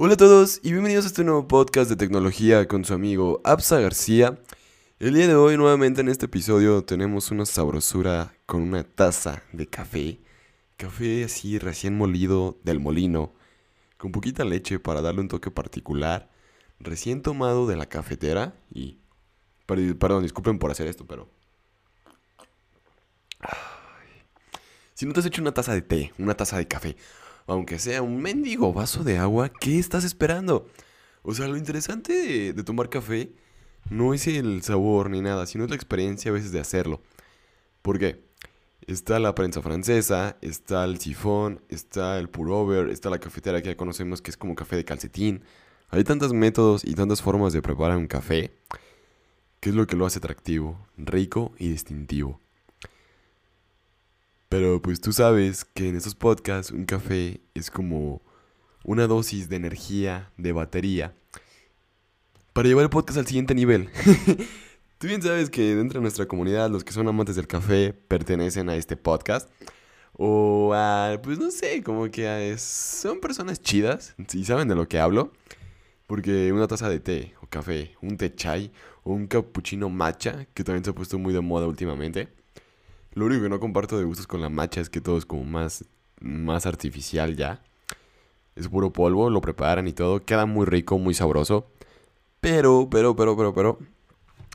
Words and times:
Hola 0.00 0.14
a 0.14 0.16
todos 0.16 0.60
y 0.62 0.70
bienvenidos 0.70 1.06
a 1.06 1.08
este 1.08 1.24
nuevo 1.24 1.48
podcast 1.48 1.90
de 1.90 1.96
tecnología 1.96 2.68
con 2.68 2.84
su 2.84 2.94
amigo 2.94 3.40
Absa 3.42 3.80
García. 3.80 4.38
El 5.00 5.14
día 5.14 5.26
de 5.26 5.34
hoy 5.34 5.56
nuevamente 5.56 6.02
en 6.02 6.08
este 6.08 6.26
episodio 6.26 6.84
tenemos 6.84 7.32
una 7.32 7.44
sabrosura 7.44 8.32
con 8.46 8.62
una 8.62 8.84
taza 8.84 9.42
de 9.52 9.66
café. 9.66 10.20
Café 10.76 11.24
así 11.24 11.58
recién 11.58 11.98
molido 11.98 12.60
del 12.62 12.78
molino, 12.78 13.32
con 13.96 14.12
poquita 14.12 14.44
leche 14.44 14.78
para 14.78 15.02
darle 15.02 15.22
un 15.22 15.26
toque 15.26 15.50
particular, 15.50 16.30
recién 16.78 17.20
tomado 17.20 17.66
de 17.66 17.74
la 17.74 17.86
cafetera 17.86 18.54
y... 18.72 19.00
Perdón, 19.66 20.22
disculpen 20.22 20.60
por 20.60 20.70
hacer 20.70 20.86
esto, 20.86 21.08
pero... 21.08 21.28
Si 24.94 25.06
no 25.06 25.12
te 25.12 25.18
has 25.18 25.26
hecho 25.26 25.42
una 25.42 25.54
taza 25.54 25.74
de 25.74 25.82
té, 25.82 26.12
una 26.18 26.34
taza 26.34 26.56
de 26.56 26.68
café, 26.68 26.96
aunque 27.48 27.78
sea 27.78 28.02
un 28.02 28.20
mendigo 28.20 28.72
vaso 28.72 29.02
de 29.02 29.18
agua, 29.18 29.48
¿qué 29.48 29.78
estás 29.78 30.04
esperando? 30.04 30.68
O 31.22 31.34
sea, 31.34 31.48
lo 31.48 31.56
interesante 31.56 32.52
de, 32.52 32.62
tomar 32.62 32.90
café 32.90 33.32
no 33.90 34.14
es 34.14 34.26
el 34.26 34.62
sabor 34.62 35.10
ni 35.10 35.22
nada, 35.22 35.46
sino 35.46 35.64
es 35.64 35.70
la 35.70 35.76
experiencia 35.76 36.30
a 36.30 36.34
veces 36.34 36.52
de 36.52 36.60
hacerlo. 36.60 37.00
¿Por 37.82 37.98
qué? 37.98 38.22
Está 38.86 39.18
la 39.18 39.34
prensa 39.34 39.62
francesa, 39.62 40.36
está 40.42 40.84
el 40.84 40.98
sifón, 40.98 41.62
está 41.68 42.18
el 42.18 42.28
pour-over, 42.28 42.90
está 42.90 43.10
la 43.10 43.18
cafetera 43.18 43.62
que 43.62 43.70
ya 43.70 43.76
conocemos 43.76 44.22
que 44.22 44.30
es 44.30 44.36
como 44.36 44.54
café 44.54 44.76
de 44.76 44.84
calcetín. 44.84 45.42
Hay 45.88 46.04
tantos 46.04 46.34
métodos 46.34 46.84
y 46.84 46.94
tantas 46.94 47.22
formas 47.22 47.54
de 47.54 47.62
preparar 47.62 47.96
un 47.96 48.06
café 48.06 48.52
que 49.60 49.70
es 49.70 49.74
lo 49.74 49.86
que 49.86 49.96
lo 49.96 50.06
hace 50.06 50.18
atractivo, 50.18 50.86
rico 50.96 51.52
y 51.58 51.70
distintivo. 51.70 52.40
Pero 54.48 54.80
pues 54.80 55.00
tú 55.00 55.12
sabes 55.12 55.64
que 55.66 55.88
en 55.88 55.96
estos 55.96 56.14
podcasts 56.14 56.72
un 56.72 56.86
café 56.86 57.40
es 57.54 57.70
como 57.70 58.22
una 58.82 59.06
dosis 59.06 59.50
de 59.50 59.56
energía, 59.56 60.32
de 60.38 60.52
batería, 60.52 61.14
para 62.54 62.66
llevar 62.66 62.84
el 62.84 62.90
podcast 62.90 63.18
al 63.18 63.26
siguiente 63.26 63.54
nivel. 63.54 63.90
tú 64.98 65.06
bien 65.06 65.20
sabes 65.20 65.50
que 65.50 65.76
dentro 65.76 66.00
de 66.00 66.02
nuestra 66.02 66.26
comunidad 66.26 66.70
los 66.70 66.82
que 66.82 66.92
son 66.92 67.06
amantes 67.08 67.36
del 67.36 67.46
café 67.46 67.92
pertenecen 67.92 68.70
a 68.70 68.76
este 68.76 68.96
podcast. 68.96 69.50
O 70.14 70.72
a, 70.74 71.20
pues 71.22 71.38
no 71.38 71.50
sé, 71.50 71.82
como 71.82 72.10
que 72.10 72.56
son 72.58 73.20
personas 73.20 73.60
chidas, 73.60 74.14
si 74.28 74.44
saben 74.44 74.66
de 74.66 74.74
lo 74.74 74.88
que 74.88 74.98
hablo. 74.98 75.30
Porque 76.06 76.52
una 76.54 76.66
taza 76.66 76.88
de 76.88 77.00
té 77.00 77.34
o 77.42 77.46
café, 77.46 77.94
un 78.00 78.16
té 78.16 78.34
chai 78.34 78.72
o 79.04 79.12
un 79.12 79.26
cappuccino 79.26 79.90
matcha, 79.90 80.46
que 80.54 80.64
también 80.64 80.84
se 80.84 80.90
ha 80.90 80.94
puesto 80.94 81.18
muy 81.18 81.34
de 81.34 81.42
moda 81.42 81.66
últimamente 81.66 82.37
lo 83.18 83.26
único 83.26 83.42
que 83.42 83.48
no 83.48 83.58
comparto 83.58 83.98
de 83.98 84.04
gustos 84.04 84.28
con 84.28 84.40
la 84.40 84.48
matcha 84.48 84.80
es 84.80 84.88
que 84.88 85.00
todo 85.00 85.18
es 85.18 85.26
como 85.26 85.44
más, 85.44 85.84
más 86.20 86.66
artificial 86.66 87.36
ya. 87.36 87.62
Es 88.54 88.68
puro 88.68 88.92
polvo, 88.92 89.28
lo 89.28 89.40
preparan 89.40 89.88
y 89.88 89.92
todo. 89.92 90.24
Queda 90.24 90.46
muy 90.46 90.66
rico, 90.66 90.98
muy 90.98 91.14
sabroso. 91.14 91.68
Pero, 92.40 92.88
pero, 92.90 93.16
pero, 93.16 93.36
pero, 93.36 93.52
pero. 93.52 93.78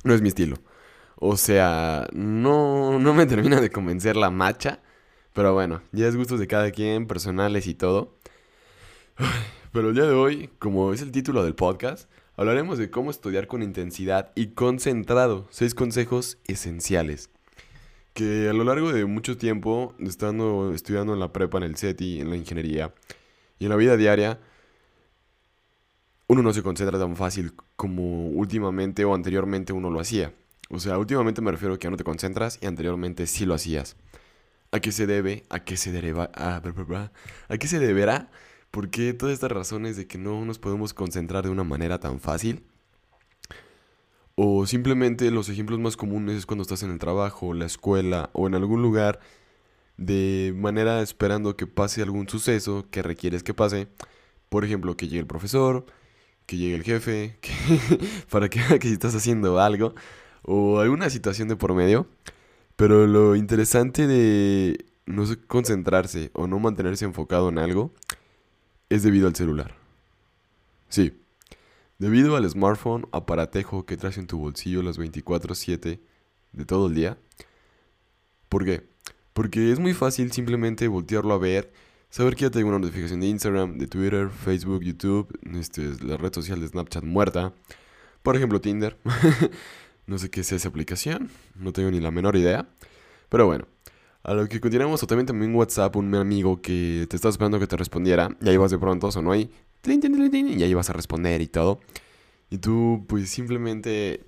No 0.06 0.14
es 0.14 0.22
mi 0.22 0.30
estilo. 0.30 0.58
O 1.17 1.36
sea, 1.36 2.08
no, 2.14 3.00
no 3.00 3.14
me 3.14 3.25
termina 3.28 3.59
de 3.59 3.69
convencer 3.69 4.16
la 4.16 4.30
matcha. 4.30 4.80
Pero 5.34 5.53
bueno, 5.53 5.81
ya 5.91 6.08
es 6.08 6.16
gustos 6.16 6.39
de 6.39 6.47
cada 6.47 6.72
quien, 6.72 7.06
personales 7.06 7.67
y 7.67 7.73
todo. 7.73 8.17
Pero 9.73 9.89
el 9.89 9.95
día 9.95 10.06
de 10.06 10.14
hoy, 10.14 10.52
como 10.59 10.94
es 10.94 11.02
el 11.02 11.11
título 11.11 11.44
del 11.44 11.56
podcast, 11.56 12.08
hablaremos 12.38 12.78
de 12.78 12.91
cómo 12.91 13.09
estudiar 13.09 13.47
con 13.47 13.64
intensidad 13.64 14.31
y 14.36 14.50
concentrado. 14.50 15.47
Seis 15.50 15.73
consejos 15.73 16.38
esenciales 16.45 17.31
que 18.14 18.50
a 18.50 18.53
lo 18.53 18.64
largo 18.64 18.92
de 18.94 19.06
mucho 19.06 19.38
tiempo, 19.38 19.95
estando 20.00 20.73
estudiando 20.73 21.14
en 21.14 21.19
la 21.19 21.33
prepa, 21.33 21.58
en 21.58 21.64
el 21.64 21.78
CETI, 21.78 22.22
en 22.22 22.30
la 22.30 22.36
ingeniería 22.38 22.94
y 23.59 23.66
en 23.66 23.69
la 23.69 23.75
vida 23.75 23.97
diaria, 23.97 24.39
uno 26.28 26.41
no 26.41 26.53
se 26.53 26.64
concentra 26.64 27.00
tan 27.00 27.16
fácil 27.16 27.53
como 27.75 28.28
últimamente 28.30 29.06
o 29.06 29.14
anteriormente 29.14 29.73
uno 29.73 29.89
lo 29.89 30.00
hacía. 30.00 30.34
O 30.69 30.80
sea, 30.80 30.97
últimamente 30.97 31.41
me 31.41 31.52
refiero 31.52 31.75
a 31.75 31.80
que 31.80 31.89
no 31.89 31.97
te 31.97 32.03
concentras 32.03 32.59
y 32.62 32.66
anteriormente 32.66 33.28
sí 33.28 33.46
lo 33.46 33.53
hacías. 33.53 33.96
¿A 34.72 34.79
qué 34.79 34.91
se 34.91 35.06
debe? 35.06 35.44
¿A 35.50 35.63
qué 35.63 35.78
se 35.78 35.91
deriva? 35.91 36.31
¿A, 36.34 36.56
¿A 36.57 37.57
qué 37.57 37.68
se 37.68 37.79
deberá? 37.79 38.31
¿Por 38.72 38.90
qué 38.90 39.13
todas 39.13 39.34
estas 39.34 39.52
razones 39.52 39.97
de 39.97 40.07
que 40.07 40.18
no 40.18 40.46
nos 40.46 40.57
podemos 40.57 40.96
concentrar 40.96 41.44
de 41.44 41.52
una 41.52 41.63
manera 41.63 42.00
tan 42.00 42.19
fácil? 42.19 42.63
O 44.35 44.66
simplemente 44.66 45.29
los 45.29 45.49
ejemplos 45.49 45.79
más 45.79 45.95
comunes 45.95 46.38
es 46.38 46.45
cuando 46.45 46.63
estás 46.63 46.81
en 46.83 46.91
el 46.91 46.99
trabajo, 46.99 47.53
la 47.53 47.66
escuela 47.66 48.29
o 48.33 48.47
en 48.47 48.55
algún 48.55 48.81
lugar 48.81 49.19
de 49.97 50.53
manera 50.55 51.01
esperando 51.01 51.55
que 51.55 51.67
pase 51.67 52.01
algún 52.01 52.27
suceso 52.27 52.88
que 52.89 53.03
requieres 53.03 53.43
que 53.43 53.53
pase. 53.53 53.88
Por 54.49 54.66
ejemplo, 54.66 54.97
que 54.97 55.07
llegue 55.07 55.19
el 55.19 55.27
profesor, 55.27 55.85
que 56.45 56.57
llegue 56.57 56.75
el 56.75 56.83
jefe, 56.83 57.38
para 58.29 58.49
que 58.49 58.79
que 58.79 58.91
estás 58.91 59.16
haciendo 59.16 59.59
algo 59.59 59.93
o 60.43 60.79
alguna 60.79 61.09
situación 61.09 61.47
de 61.47 61.55
por 61.55 61.73
medio. 61.75 62.07
Pero 62.75 63.07
lo 63.07 63.35
interesante 63.35 64.07
de 64.07 64.85
no 65.05 65.25
concentrarse 65.47 66.31
o 66.33 66.47
no 66.47 66.59
mantenerse 66.59 67.05
enfocado 67.05 67.49
en 67.49 67.59
algo 67.59 67.93
es 68.89 69.03
debido 69.03 69.27
al 69.27 69.35
celular. 69.35 69.75
Sí, 70.89 71.13
Debido 71.99 72.35
al 72.35 72.49
smartphone 72.49 73.07
aparatejo 73.11 73.85
que 73.85 73.97
traes 73.97 74.17
en 74.17 74.27
tu 74.27 74.37
bolsillo 74.37 74.81
las 74.81 74.97
24/7 74.97 75.99
de 76.51 76.65
todo 76.65 76.87
el 76.87 76.95
día. 76.95 77.17
¿Por 78.49 78.65
qué? 78.65 78.87
Porque 79.33 79.71
es 79.71 79.79
muy 79.79 79.93
fácil 79.93 80.31
simplemente 80.31 80.87
voltearlo 80.87 81.33
a 81.33 81.37
ver, 81.37 81.71
saber 82.09 82.35
que 82.35 82.43
ya 82.43 82.51
tengo 82.51 82.69
una 82.69 82.79
notificación 82.79 83.19
de 83.19 83.27
Instagram, 83.27 83.77
de 83.77 83.87
Twitter, 83.87 84.29
Facebook, 84.29 84.83
YouTube, 84.83 85.27
este, 85.59 85.93
la 86.03 86.17
red 86.17 86.33
social 86.33 86.59
de 86.59 86.67
Snapchat 86.67 87.03
muerta. 87.03 87.53
Por 88.21 88.35
ejemplo, 88.35 88.61
Tinder. 88.61 88.97
no 90.05 90.17
sé 90.17 90.29
qué 90.29 90.41
es 90.41 90.51
esa 90.51 90.67
aplicación, 90.67 91.29
no 91.55 91.73
tengo 91.73 91.91
ni 91.91 91.99
la 91.99 92.11
menor 92.11 92.35
idea. 92.35 92.67
Pero 93.29 93.45
bueno, 93.45 93.67
a 94.23 94.33
lo 94.33 94.47
que 94.47 94.59
continuamos, 94.59 95.01
o 95.03 95.07
también 95.07 95.25
también 95.25 95.55
WhatsApp, 95.55 95.95
un 95.95 96.13
amigo 96.15 96.61
que 96.61 97.07
te 97.09 97.15
estaba 97.15 97.31
esperando 97.31 97.59
que 97.59 97.67
te 97.67 97.77
respondiera, 97.77 98.35
y 98.41 98.49
ahí 98.49 98.57
vas 98.57 98.71
de 98.71 98.79
pronto, 98.79 99.11
sonó 99.11 99.31
ahí, 99.31 99.51
y 99.85 100.63
ahí 100.63 100.73
vas 100.73 100.89
a 100.89 100.94
responder 100.94 101.41
y 101.41 101.47
todo. 101.47 101.79
Y 102.49 102.57
tú 102.57 103.05
pues 103.07 103.29
simplemente 103.29 104.23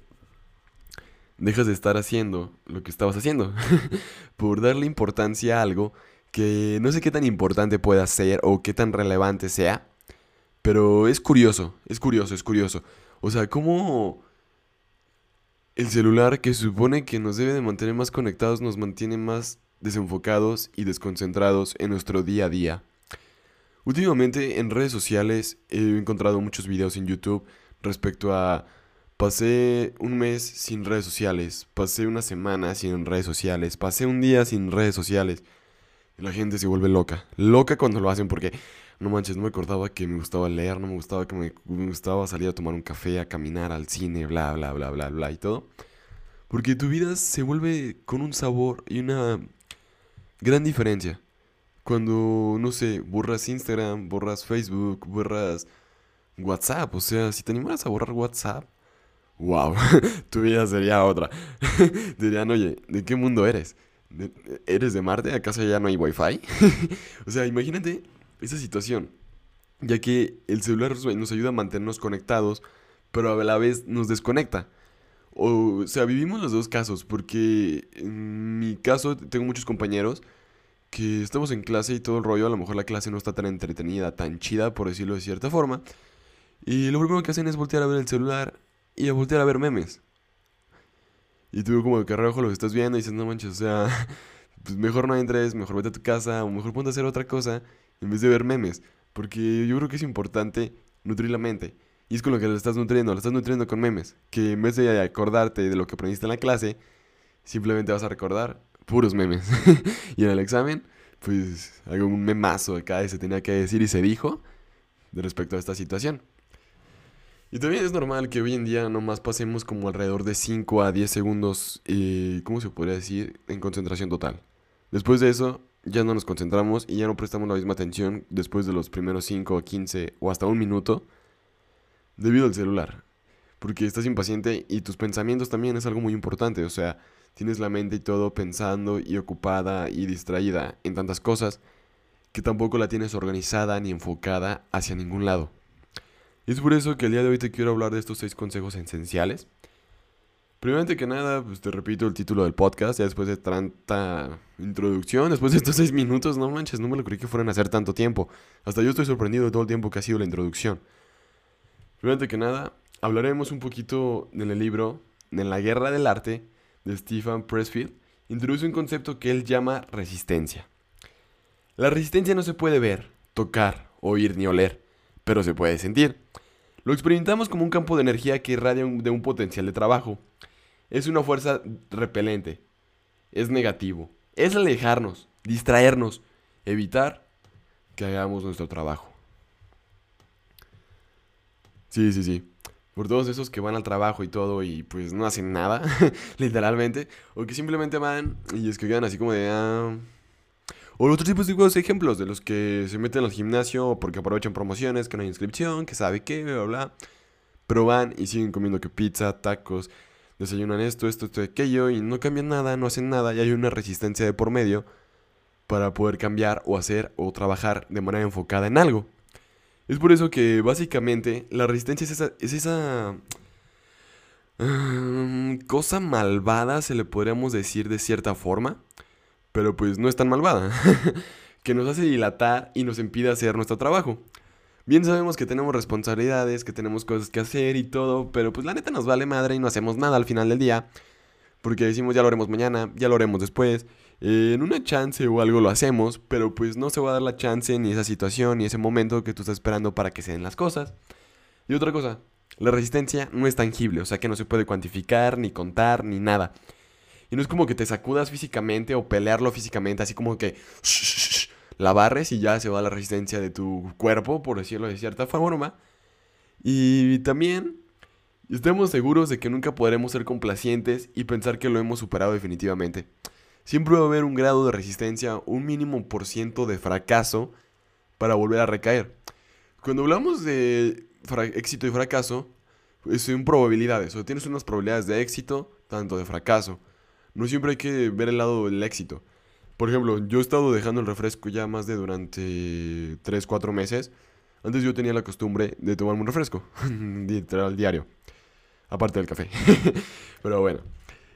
dejas 1.38 1.67
de 1.67 1.73
estar 1.73 1.97
haciendo 1.97 2.51
lo 2.66 2.83
que 2.83 2.91
estabas 2.91 3.17
haciendo 3.17 3.53
por 4.38 4.61
darle 4.61 4.85
importancia 4.85 5.59
a 5.59 5.61
algo 5.61 5.94
que 6.31 6.79
no 6.81 6.91
sé 6.91 7.01
qué 7.01 7.11
tan 7.11 7.23
importante 7.23 7.79
pueda 7.79 8.05
ser 8.07 8.39
o 8.44 8.61
qué 8.61 8.73
tan 8.73 8.91
relevante 8.91 9.47
sea, 9.49 9.88
pero 10.61 11.07
es 11.07 11.19
curioso, 11.21 11.75
es 11.85 11.99
curioso, 11.99 12.35
es 12.35 12.44
curioso. 12.44 12.83
O 13.21 13.31
sea, 13.31 13.47
cómo 13.47 14.21
el 15.75 15.88
celular 15.89 16.41
que 16.41 16.53
supone 16.53 17.05
que 17.05 17.19
nos 17.19 17.38
debe 17.38 17.53
de 17.53 17.61
mantener 17.61 17.94
más 17.94 18.11
conectados 18.11 18.61
nos 18.61 18.75
mantiene 18.75 19.17
más 19.17 19.59
desenfocados 19.79 20.71
y 20.75 20.83
desconcentrados 20.83 21.75
en 21.79 21.91
nuestro 21.91 22.23
día 22.23 22.45
a 22.45 22.49
día. 22.49 22.83
Últimamente 23.85 24.59
en 24.59 24.72
redes 24.72 24.91
sociales 24.91 25.59
he 25.69 25.78
encontrado 25.78 26.41
muchos 26.41 26.68
videos 26.68 26.97
en 26.97 27.06
YouTube 27.06 27.46
respecto 27.84 28.34
a 28.34 28.66
pasé 29.16 29.94
un 30.00 30.18
mes 30.18 30.41
sin 30.41 30.85
redes 30.85 31.06
sociales, 31.06 31.68
pasé 31.75 32.07
una 32.07 32.24
semana 32.24 32.74
sin 32.74 33.06
redes 33.06 33.28
sociales, 33.28 33.78
pasé 33.78 34.07
un 34.07 34.22
día 34.22 34.44
sin 34.44 34.72
redes 34.72 34.95
sociales. 34.95 35.44
Y 36.18 36.24
la 36.24 36.31
gente 36.31 36.57
se 36.57 36.66
vuelve 36.66 36.90
loca, 36.90 37.25
loca 37.38 37.78
cuando 37.78 38.00
lo 38.00 38.09
hacen 38.09 38.28
porque 38.28 38.53
no 39.00 39.12
manches, 39.12 39.35
no 39.38 39.44
me 39.44 39.50
acordaba 39.50 39.90
que 39.90 40.07
me 40.07 40.16
gustaba 40.16 40.50
leer, 40.50 40.79
no 40.79 40.88
me 40.88 40.95
gustaba 40.95 41.28
que 41.28 41.35
me, 41.35 41.53
me 41.66 41.85
gustaba 41.85 42.25
salir 42.25 42.50
a 42.50 42.53
tomar 42.56 42.74
un 42.74 42.81
café, 42.81 43.19
a 43.19 43.28
caminar 43.28 43.72
al 43.72 43.88
cine, 43.88 44.25
bla 44.25 44.53
bla 44.53 44.74
bla 44.74 44.90
bla 44.90 45.09
bla 45.09 45.31
y 45.31 45.38
todo. 45.38 45.68
Porque 46.47 46.75
tu 46.75 46.90
vida 46.90 47.16
se 47.16 47.44
vuelve 47.44 47.97
con 48.06 48.22
un 48.22 48.34
sabor 48.34 48.84
y 48.88 49.00
una 49.00 49.40
gran 50.41 50.63
diferencia. 50.63 51.19
Cuando, 51.85 52.57
no 52.59 52.72
sé, 52.72 53.00
borras 53.00 53.47
Instagram, 53.47 54.09
borras 54.09 54.44
Facebook, 54.44 55.06
borras 55.06 55.68
WhatsApp. 56.36 56.95
O 56.95 57.00
sea, 57.00 57.31
si 57.31 57.44
te 57.44 57.51
animaras 57.51 57.86
a 57.86 57.89
borrar 57.89 58.12
WhatsApp, 58.12 58.65
wow, 59.38 59.75
tu 60.31 60.42
vida 60.42 60.65
sería 60.65 61.06
otra. 61.06 61.30
Dirían, 62.18 62.50
oye, 62.50 62.77
¿de 62.88 63.06
qué 63.06 63.15
mundo 63.15 63.45
eres? 63.45 63.75
¿Eres 64.65 64.94
de 64.94 65.04
Marte? 65.04 65.31
¿Acaso 65.33 65.62
ya 65.62 65.80
no 65.80 65.88
hay 65.88 65.95
wifi? 65.95 66.42
o 67.27 67.30
sea, 67.30 67.45
imagínate 67.45 68.01
esa 68.42 68.57
situación. 68.57 69.12
Ya 69.80 70.00
que 70.00 70.39
el 70.48 70.63
celular 70.63 70.95
nos 71.15 71.31
ayuda 71.31 71.50
a 71.50 71.51
mantenernos 71.51 72.00
conectados, 72.00 72.63
pero 73.12 73.39
a 73.39 73.44
la 73.44 73.59
vez 73.59 73.86
nos 73.86 74.07
desconecta. 74.07 74.68
O 75.36 75.86
sea, 75.86 76.06
vivimos 76.06 76.42
los 76.42 76.51
dos 76.51 76.68
casos, 76.68 77.06
porque 77.06 77.88
en 77.94 78.57
mi 78.57 78.75
caso 78.75 79.15
tengo 79.15 79.45
muchos 79.45 79.65
compañeros 79.65 80.24
que 80.95 81.21
estamos 81.21 81.51
en 81.51 81.62
clase 81.62 81.94
y 81.94 82.00
todo 82.00 82.19
el 82.19 82.24
rollo, 82.24 82.47
a 82.47 82.50
lo 82.50 82.56
mejor 82.56 82.77
la 82.77 82.86
clase 82.86 83.12
no 83.12 83.18
está 83.18 83.33
tan 83.33 83.45
entretenida, 83.47 84.15
tan 84.15 84.39
chida, 84.39 84.74
por 84.74 84.88
decirlo 84.88 85.15
de 85.15 85.19
cierta 85.19 85.50
forma. 85.50 85.81
Y 86.65 86.89
lo 86.89 87.00
primero 87.00 87.21
que 87.21 87.31
hacen 87.31 87.50
es 87.50 87.57
voltear 87.57 87.83
a 87.83 87.88
ver 87.88 88.00
el 88.00 88.07
celular 88.07 88.57
y 88.95 89.09
a 89.09 89.13
voltear 89.13 89.42
a 89.42 89.44
ver 89.44 89.59
memes. 89.59 90.01
Y 91.51 91.63
tú 91.63 91.83
como 91.83 92.06
que 92.06 92.15
reojo 92.15 92.42
lo 92.42 92.47
que 92.47 92.53
estás 92.53 92.74
viendo 92.74 92.97
y 92.97 93.01
dices, 93.01 93.12
no 93.12 93.25
manches, 93.25 93.51
o 93.51 93.56
sea, 93.56 94.07
pues 94.63 94.77
mejor 94.77 95.09
no 95.09 95.18
entres, 95.18 95.53
mejor 95.53 95.75
vete 95.75 95.89
a 95.89 95.92
tu 95.92 96.01
casa 96.01 96.45
o 96.45 96.50
mejor 96.50 96.71
ponte 96.71 96.88
a 96.88 96.92
hacer 96.92 97.03
otra 97.03 97.27
cosa 97.27 97.62
en 98.00 98.09
vez 98.09 98.21
de 98.21 98.30
ver 98.30 98.45
memes. 98.45 98.81
Porque 99.12 99.68
yo 99.68 99.75
creo 99.75 99.89
que 99.89 99.97
es 99.97 100.01
importante 100.01 100.77
nutrir 101.03 101.30
la 101.30 101.38
mente. 101.38 101.75
Y 102.07 102.15
es 102.15 102.21
con 102.21 102.31
lo 102.31 102.39
que 102.39 102.47
lo 102.47 102.56
estás 102.56 102.77
nutriendo, 102.77 103.12
lo 103.12 103.18
estás 103.18 103.33
nutriendo 103.33 103.68
con 103.68 103.81
memes. 103.81 104.15
Que 104.30 104.53
en 104.53 104.62
vez 104.62 104.77
de 104.77 105.01
acordarte 105.01 105.68
de 105.68 105.75
lo 105.75 105.88
que 105.88 105.95
aprendiste 105.95 106.25
en 106.25 106.30
la 106.30 106.38
clase, 106.38 106.77
simplemente 107.44 107.92
vas 107.92 108.03
a 108.03 108.07
recordar 108.07 108.62
puros 108.85 109.13
memes. 109.13 109.47
y 110.15 110.23
en 110.23 110.31
el 110.31 110.39
examen, 110.39 110.83
pues 111.19 111.81
un 111.87 112.23
memazo 112.23 112.79
cada 112.85 113.01
vez 113.01 113.11
se 113.11 113.17
tenía 113.17 113.41
que 113.41 113.51
decir 113.51 113.81
y 113.81 113.87
se 113.87 114.01
dijo 114.01 114.41
de 115.11 115.21
respecto 115.21 115.55
a 115.55 115.59
esta 115.59 115.75
situación. 115.75 116.21
Y 117.51 117.59
también 117.59 117.85
es 117.85 117.93
normal 117.93 118.29
que 118.29 118.41
hoy 118.41 118.53
en 118.53 118.65
día 118.65 118.89
nomás 118.89 119.21
pasemos 119.21 119.63
como 119.63 119.87
alrededor 119.87 120.23
de 120.23 120.35
5 120.35 120.83
a 120.83 120.91
10 120.91 121.09
segundos, 121.09 121.81
eh, 121.85 122.41
¿cómo 122.43 122.59
se 122.59 122.69
podría 122.69 122.95
decir? 122.95 123.39
En 123.47 123.59
concentración 123.59 124.09
total. 124.09 124.41
Después 124.91 125.21
de 125.21 125.29
eso, 125.29 125.61
ya 125.83 126.03
no 126.03 126.13
nos 126.13 126.25
concentramos 126.25 126.85
y 126.89 126.97
ya 126.97 127.07
no 127.07 127.15
prestamos 127.15 127.47
la 127.47 127.55
misma 127.55 127.73
atención 127.73 128.25
después 128.29 128.65
de 128.65 128.73
los 128.73 128.89
primeros 128.89 129.25
5 129.25 129.55
o 129.55 129.61
15 129.61 130.15
o 130.19 130.31
hasta 130.31 130.47
un 130.47 130.57
minuto 130.57 131.05
debido 132.17 132.45
al 132.45 132.53
celular. 132.53 133.05
Porque 133.59 133.85
estás 133.85 134.05
impaciente 134.05 134.65
y 134.67 134.81
tus 134.81 134.97
pensamientos 134.97 135.49
también 135.49 135.77
es 135.77 135.85
algo 135.85 136.01
muy 136.01 136.13
importante. 136.13 136.65
O 136.65 136.69
sea, 136.69 136.99
tienes 137.35 137.59
la 137.59 137.69
mente 137.69 137.97
y 137.97 137.99
todo 137.99 138.33
pensando 138.33 138.99
y 138.99 139.17
ocupada 139.17 139.89
y 139.89 140.07
distraída 140.07 140.79
en 140.83 140.95
tantas 140.95 141.19
cosas 141.19 141.59
que 142.31 142.41
tampoco 142.41 142.77
la 142.77 142.89
tienes 142.89 143.13
organizada 143.13 143.79
ni 143.79 143.91
enfocada 143.91 144.65
hacia 144.71 144.95
ningún 144.95 145.23
lado. 145.23 145.51
Y 146.47 146.51
es 146.51 146.59
por 146.59 146.73
eso 146.73 146.97
que 146.97 147.05
el 147.05 147.11
día 147.11 147.23
de 147.23 147.29
hoy 147.29 147.37
te 147.37 147.51
quiero 147.51 147.71
hablar 147.71 147.91
de 147.91 147.99
estos 147.99 148.17
seis 148.17 148.35
consejos 148.35 148.75
esenciales. 148.75 149.47
Primero 150.59 150.85
que 150.85 151.07
nada, 151.07 151.43
pues 151.43 151.61
te 151.61 151.69
repito 151.69 152.07
el 152.07 152.13
título 152.13 152.43
del 152.43 152.53
podcast, 152.53 152.97
ya 152.97 153.05
después 153.05 153.27
de 153.27 153.37
tanta 153.37 154.39
introducción, 154.57 155.29
después 155.29 155.51
de 155.51 155.59
estos 155.59 155.75
seis 155.75 155.91
minutos, 155.91 156.37
no 156.37 156.49
manches, 156.49 156.79
no 156.79 156.87
me 156.87 156.97
lo 156.97 157.03
creí 157.03 157.19
que 157.19 157.27
fueran 157.27 157.49
a 157.49 157.51
hacer 157.51 157.69
tanto 157.69 157.93
tiempo. 157.93 158.29
Hasta 158.63 158.81
yo 158.81 158.89
estoy 158.89 159.05
sorprendido 159.05 159.45
de 159.45 159.51
todo 159.51 159.61
el 159.61 159.67
tiempo 159.67 159.89
que 159.89 159.99
ha 159.99 160.01
sido 160.01 160.17
la 160.17 160.25
introducción. 160.25 160.79
Primero 161.99 162.27
que 162.27 162.37
nada, 162.37 162.73
hablaremos 163.01 163.51
un 163.51 163.59
poquito 163.59 164.29
en 164.33 164.49
el 164.49 164.57
libro, 164.57 165.01
en 165.31 165.49
la 165.49 165.59
guerra 165.59 165.91
del 165.91 166.07
arte, 166.07 166.47
de 166.85 166.95
Stephen 166.95 167.43
Pressfield, 167.43 167.93
introduce 168.29 168.65
un 168.65 168.71
concepto 168.71 169.19
que 169.19 169.31
él 169.31 169.43
llama 169.43 169.81
resistencia. 169.91 170.67
La 171.75 171.89
resistencia 171.89 172.33
no 172.35 172.43
se 172.43 172.53
puede 172.53 172.79
ver, 172.79 173.11
tocar, 173.33 173.89
oír 173.99 174.37
ni 174.37 174.47
oler, 174.47 174.81
pero 175.23 175.43
se 175.43 175.53
puede 175.53 175.77
sentir. 175.77 176.21
Lo 176.83 176.93
experimentamos 176.93 177.49
como 177.49 177.63
un 177.63 177.69
campo 177.69 177.97
de 177.97 178.03
energía 178.03 178.41
que 178.41 178.53
irradia 178.53 178.85
de 178.85 179.09
un 179.09 179.21
potencial 179.21 179.65
de 179.65 179.73
trabajo. 179.73 180.19
Es 180.89 181.07
una 181.07 181.23
fuerza 181.23 181.61
repelente. 181.89 182.61
Es 183.31 183.49
negativo. 183.49 184.11
Es 184.35 184.55
alejarnos, 184.55 185.27
distraernos, 185.43 186.21
evitar 186.63 187.27
que 187.95 188.05
hagamos 188.05 188.43
nuestro 188.43 188.67
trabajo. 188.67 189.11
Sí, 191.89 192.13
sí, 192.13 192.23
sí. 192.23 192.55
Por 192.95 193.07
todos 193.07 193.27
esos 193.27 193.51
que 193.51 193.59
van 193.59 193.75
al 193.75 193.83
trabajo 193.83 194.24
y 194.24 194.27
todo 194.27 194.63
y 194.63 194.81
pues 194.81 195.13
no 195.13 195.25
hacen 195.27 195.51
nada, 195.51 195.83
literalmente. 196.38 197.07
O 197.36 197.45
que 197.45 197.53
simplemente 197.53 198.00
van 198.00 198.38
y 198.56 198.69
es 198.69 198.77
que 198.77 198.94
así 198.95 199.18
como 199.19 199.33
de... 199.33 199.50
Ah, 199.51 199.95
o 200.97 201.12
otro 201.12 201.25
tipo 201.25 201.44
de 201.44 201.80
ejemplos 201.80 202.18
de 202.18 202.25
los 202.25 202.39
que 202.39 202.88
se 202.89 202.97
meten 202.97 203.25
al 203.25 203.31
gimnasio 203.31 204.00
porque 204.00 204.19
aprovechan 204.19 204.53
promociones, 204.53 205.09
que 205.09 205.18
no 205.18 205.24
hay 205.24 205.27
inscripción, 205.27 205.86
que 205.86 205.94
sabe 205.94 206.24
qué, 206.24 206.44
bla, 206.44 206.53
bla, 206.53 206.63
bla. 206.63 206.94
Pero 207.68 207.86
van 207.86 208.13
y 208.18 208.27
siguen 208.27 208.53
comiendo 208.53 208.80
que 208.80 208.89
pizza, 208.89 209.42
tacos, 209.42 209.89
desayunan 210.39 210.80
esto, 210.80 211.09
esto, 211.09 211.25
esto, 211.25 211.42
aquello 211.42 211.89
y 211.89 212.00
no 212.01 212.19
cambian 212.21 212.47
nada, 212.47 212.77
no 212.77 212.88
hacen 212.88 213.09
nada 213.09 213.33
y 213.33 213.42
hay 213.42 213.51
una 213.51 213.69
resistencia 213.69 214.25
de 214.25 214.33
por 214.33 214.51
medio 214.51 214.86
para 215.68 215.94
poder 215.94 216.18
cambiar 216.18 216.62
o 216.65 216.77
hacer 216.77 217.12
o 217.18 217.31
trabajar 217.33 217.88
de 217.89 218.01
manera 218.01 218.24
enfocada 218.24 218.68
en 218.68 218.77
algo. 218.77 219.06
Es 219.87 219.99
por 219.99 220.11
eso 220.11 220.29
que 220.29 220.61
básicamente 220.61 221.47
la 221.51 221.67
resistencia 221.67 222.05
es 222.05 222.11
esa, 222.11 222.33
es 222.39 222.53
esa 222.53 223.15
mm, 224.57 225.57
cosa 225.67 225.99
malvada, 225.99 226.81
se 226.81 226.95
le 226.95 227.05
podríamos 227.05 227.53
decir 227.53 227.89
de 227.89 227.99
cierta 227.99 228.35
forma 228.35 228.81
pero 229.55 229.77
pues 229.77 229.97
no 229.97 230.09
es 230.09 230.17
tan 230.17 230.27
malvada, 230.27 230.69
que 231.63 231.73
nos 231.73 231.87
hace 231.87 232.01
dilatar 232.01 232.73
y 232.75 232.83
nos 232.83 232.99
impide 232.99 233.29
hacer 233.29 233.55
nuestro 233.55 233.77
trabajo. 233.77 234.17
Bien 234.85 235.05
sabemos 235.05 235.37
que 235.37 235.45
tenemos 235.45 235.73
responsabilidades, 235.73 236.65
que 236.65 236.73
tenemos 236.73 237.05
cosas 237.05 237.29
que 237.29 237.39
hacer 237.39 237.77
y 237.77 237.85
todo, 237.85 238.33
pero 238.33 238.51
pues 238.51 238.65
la 238.65 238.73
neta 238.73 238.91
nos 238.91 239.05
vale 239.05 239.25
madre 239.25 239.55
y 239.55 239.59
no 239.59 239.67
hacemos 239.67 239.95
nada 239.95 240.17
al 240.17 240.25
final 240.25 240.49
del 240.49 240.59
día, 240.59 240.89
porque 241.61 241.85
decimos 241.85 242.15
ya 242.15 242.21
lo 242.21 242.27
haremos 242.27 242.49
mañana, 242.49 242.91
ya 242.95 243.07
lo 243.07 243.15
haremos 243.15 243.39
después, 243.39 243.85
en 244.21 244.62
una 244.62 244.83
chance 244.83 245.27
o 245.27 245.41
algo 245.41 245.62
lo 245.62 245.69
hacemos, 245.69 246.19
pero 246.19 246.56
pues 246.56 246.77
no 246.77 246.89
se 246.89 247.01
va 247.01 247.09
a 247.09 247.13
dar 247.13 247.21
la 247.21 247.35
chance 247.35 247.77
ni 247.79 247.91
esa 247.91 248.03
situación 248.03 248.57
ni 248.57 248.65
ese 248.65 248.77
momento 248.77 249.23
que 249.23 249.33
tú 249.33 249.41
estás 249.41 249.53
esperando 249.53 249.94
para 249.95 250.12
que 250.12 250.21
se 250.21 250.31
den 250.31 250.44
las 250.44 250.56
cosas. 250.56 250.94
Y 251.67 251.73
otra 251.73 251.91
cosa, 251.91 252.19
la 252.57 252.71
resistencia 252.71 253.29
no 253.33 253.47
es 253.47 253.56
tangible, 253.56 254.01
o 254.01 254.06
sea 254.06 254.19
que 254.19 254.27
no 254.29 254.35
se 254.35 254.45
puede 254.45 254.65
cuantificar, 254.65 255.38
ni 255.38 255.51
contar, 255.51 256.03
ni 256.03 256.19
nada. 256.19 256.53
Y 257.29 257.35
no 257.35 257.41
es 257.41 257.47
como 257.47 257.65
que 257.65 257.75
te 257.75 257.85
sacudas 257.85 258.31
físicamente 258.31 258.95
o 258.95 259.07
pelearlo 259.09 259.51
físicamente, 259.51 260.03
así 260.03 260.13
como 260.13 260.38
que 260.38 260.56
la 261.77 261.94
barres 261.94 262.31
y 262.31 262.39
ya 262.39 262.59
se 262.59 262.69
va 262.69 262.81
la 262.81 262.89
resistencia 262.89 263.39
de 263.41 263.50
tu 263.50 263.94
cuerpo, 263.97 264.41
por 264.41 264.57
decirlo 264.57 264.88
de 264.88 264.97
cierta 264.97 265.27
forma. 265.27 265.75
Y 266.63 267.19
también 267.19 267.81
estemos 268.50 268.91
seguros 268.91 269.29
de 269.29 269.39
que 269.39 269.50
nunca 269.50 269.75
podremos 269.75 270.11
ser 270.11 270.23
complacientes 270.23 271.09
y 271.15 271.25
pensar 271.25 271.59
que 271.59 271.69
lo 271.69 271.79
hemos 271.79 272.00
superado 272.00 272.33
definitivamente. 272.33 273.07
Siempre 273.65 273.95
va 273.95 274.03
a 274.03 274.06
haber 274.06 274.23
un 274.23 274.35
grado 274.35 274.65
de 274.65 274.71
resistencia, 274.71 275.41
un 275.45 275.65
mínimo 275.65 276.07
por 276.07 276.25
ciento 276.25 276.65
de 276.65 276.77
fracaso 276.77 277.51
para 278.17 278.35
volver 278.35 278.62
a 278.62 278.65
recaer. 278.65 279.13
Cuando 279.81 280.03
hablamos 280.03 280.45
de 280.45 281.07
éxito 281.56 281.85
y 281.85 281.91
fracaso, 281.91 282.47
son 283.17 283.44
probabilidades. 283.44 284.15
O 284.15 284.23
tienes 284.23 284.45
unas 284.45 284.63
probabilidades 284.63 285.07
de 285.07 285.19
éxito, 285.19 285.77
tanto 285.89 286.17
de 286.17 286.23
fracaso 286.23 286.79
no 287.35 287.47
siempre 287.47 287.71
hay 287.71 287.77
que 287.77 288.09
ver 288.09 288.29
el 288.29 288.39
lado 288.39 288.65
del 288.65 288.81
éxito. 288.81 289.21
Por 289.77 289.89
ejemplo, 289.89 290.25
yo 290.25 290.39
he 290.39 290.41
estado 290.41 290.73
dejando 290.73 291.01
el 291.01 291.07
refresco 291.07 291.50
ya 291.50 291.68
más 291.68 291.85
de 291.85 291.95
durante 291.95 293.18
3, 293.21 293.45
4 293.45 293.73
meses. 293.73 294.11
Antes 294.63 294.81
yo 294.81 294.94
tenía 294.94 295.13
la 295.13 295.21
costumbre 295.21 295.75
de 295.77 295.95
tomarme 295.95 296.21
un 296.21 296.27
refresco, 296.27 296.63
literal 297.27 297.75
diario. 297.75 298.07
Aparte 298.89 299.19
del 299.19 299.27
café. 299.27 299.50
Pero 300.41 300.61
bueno. 300.61 300.79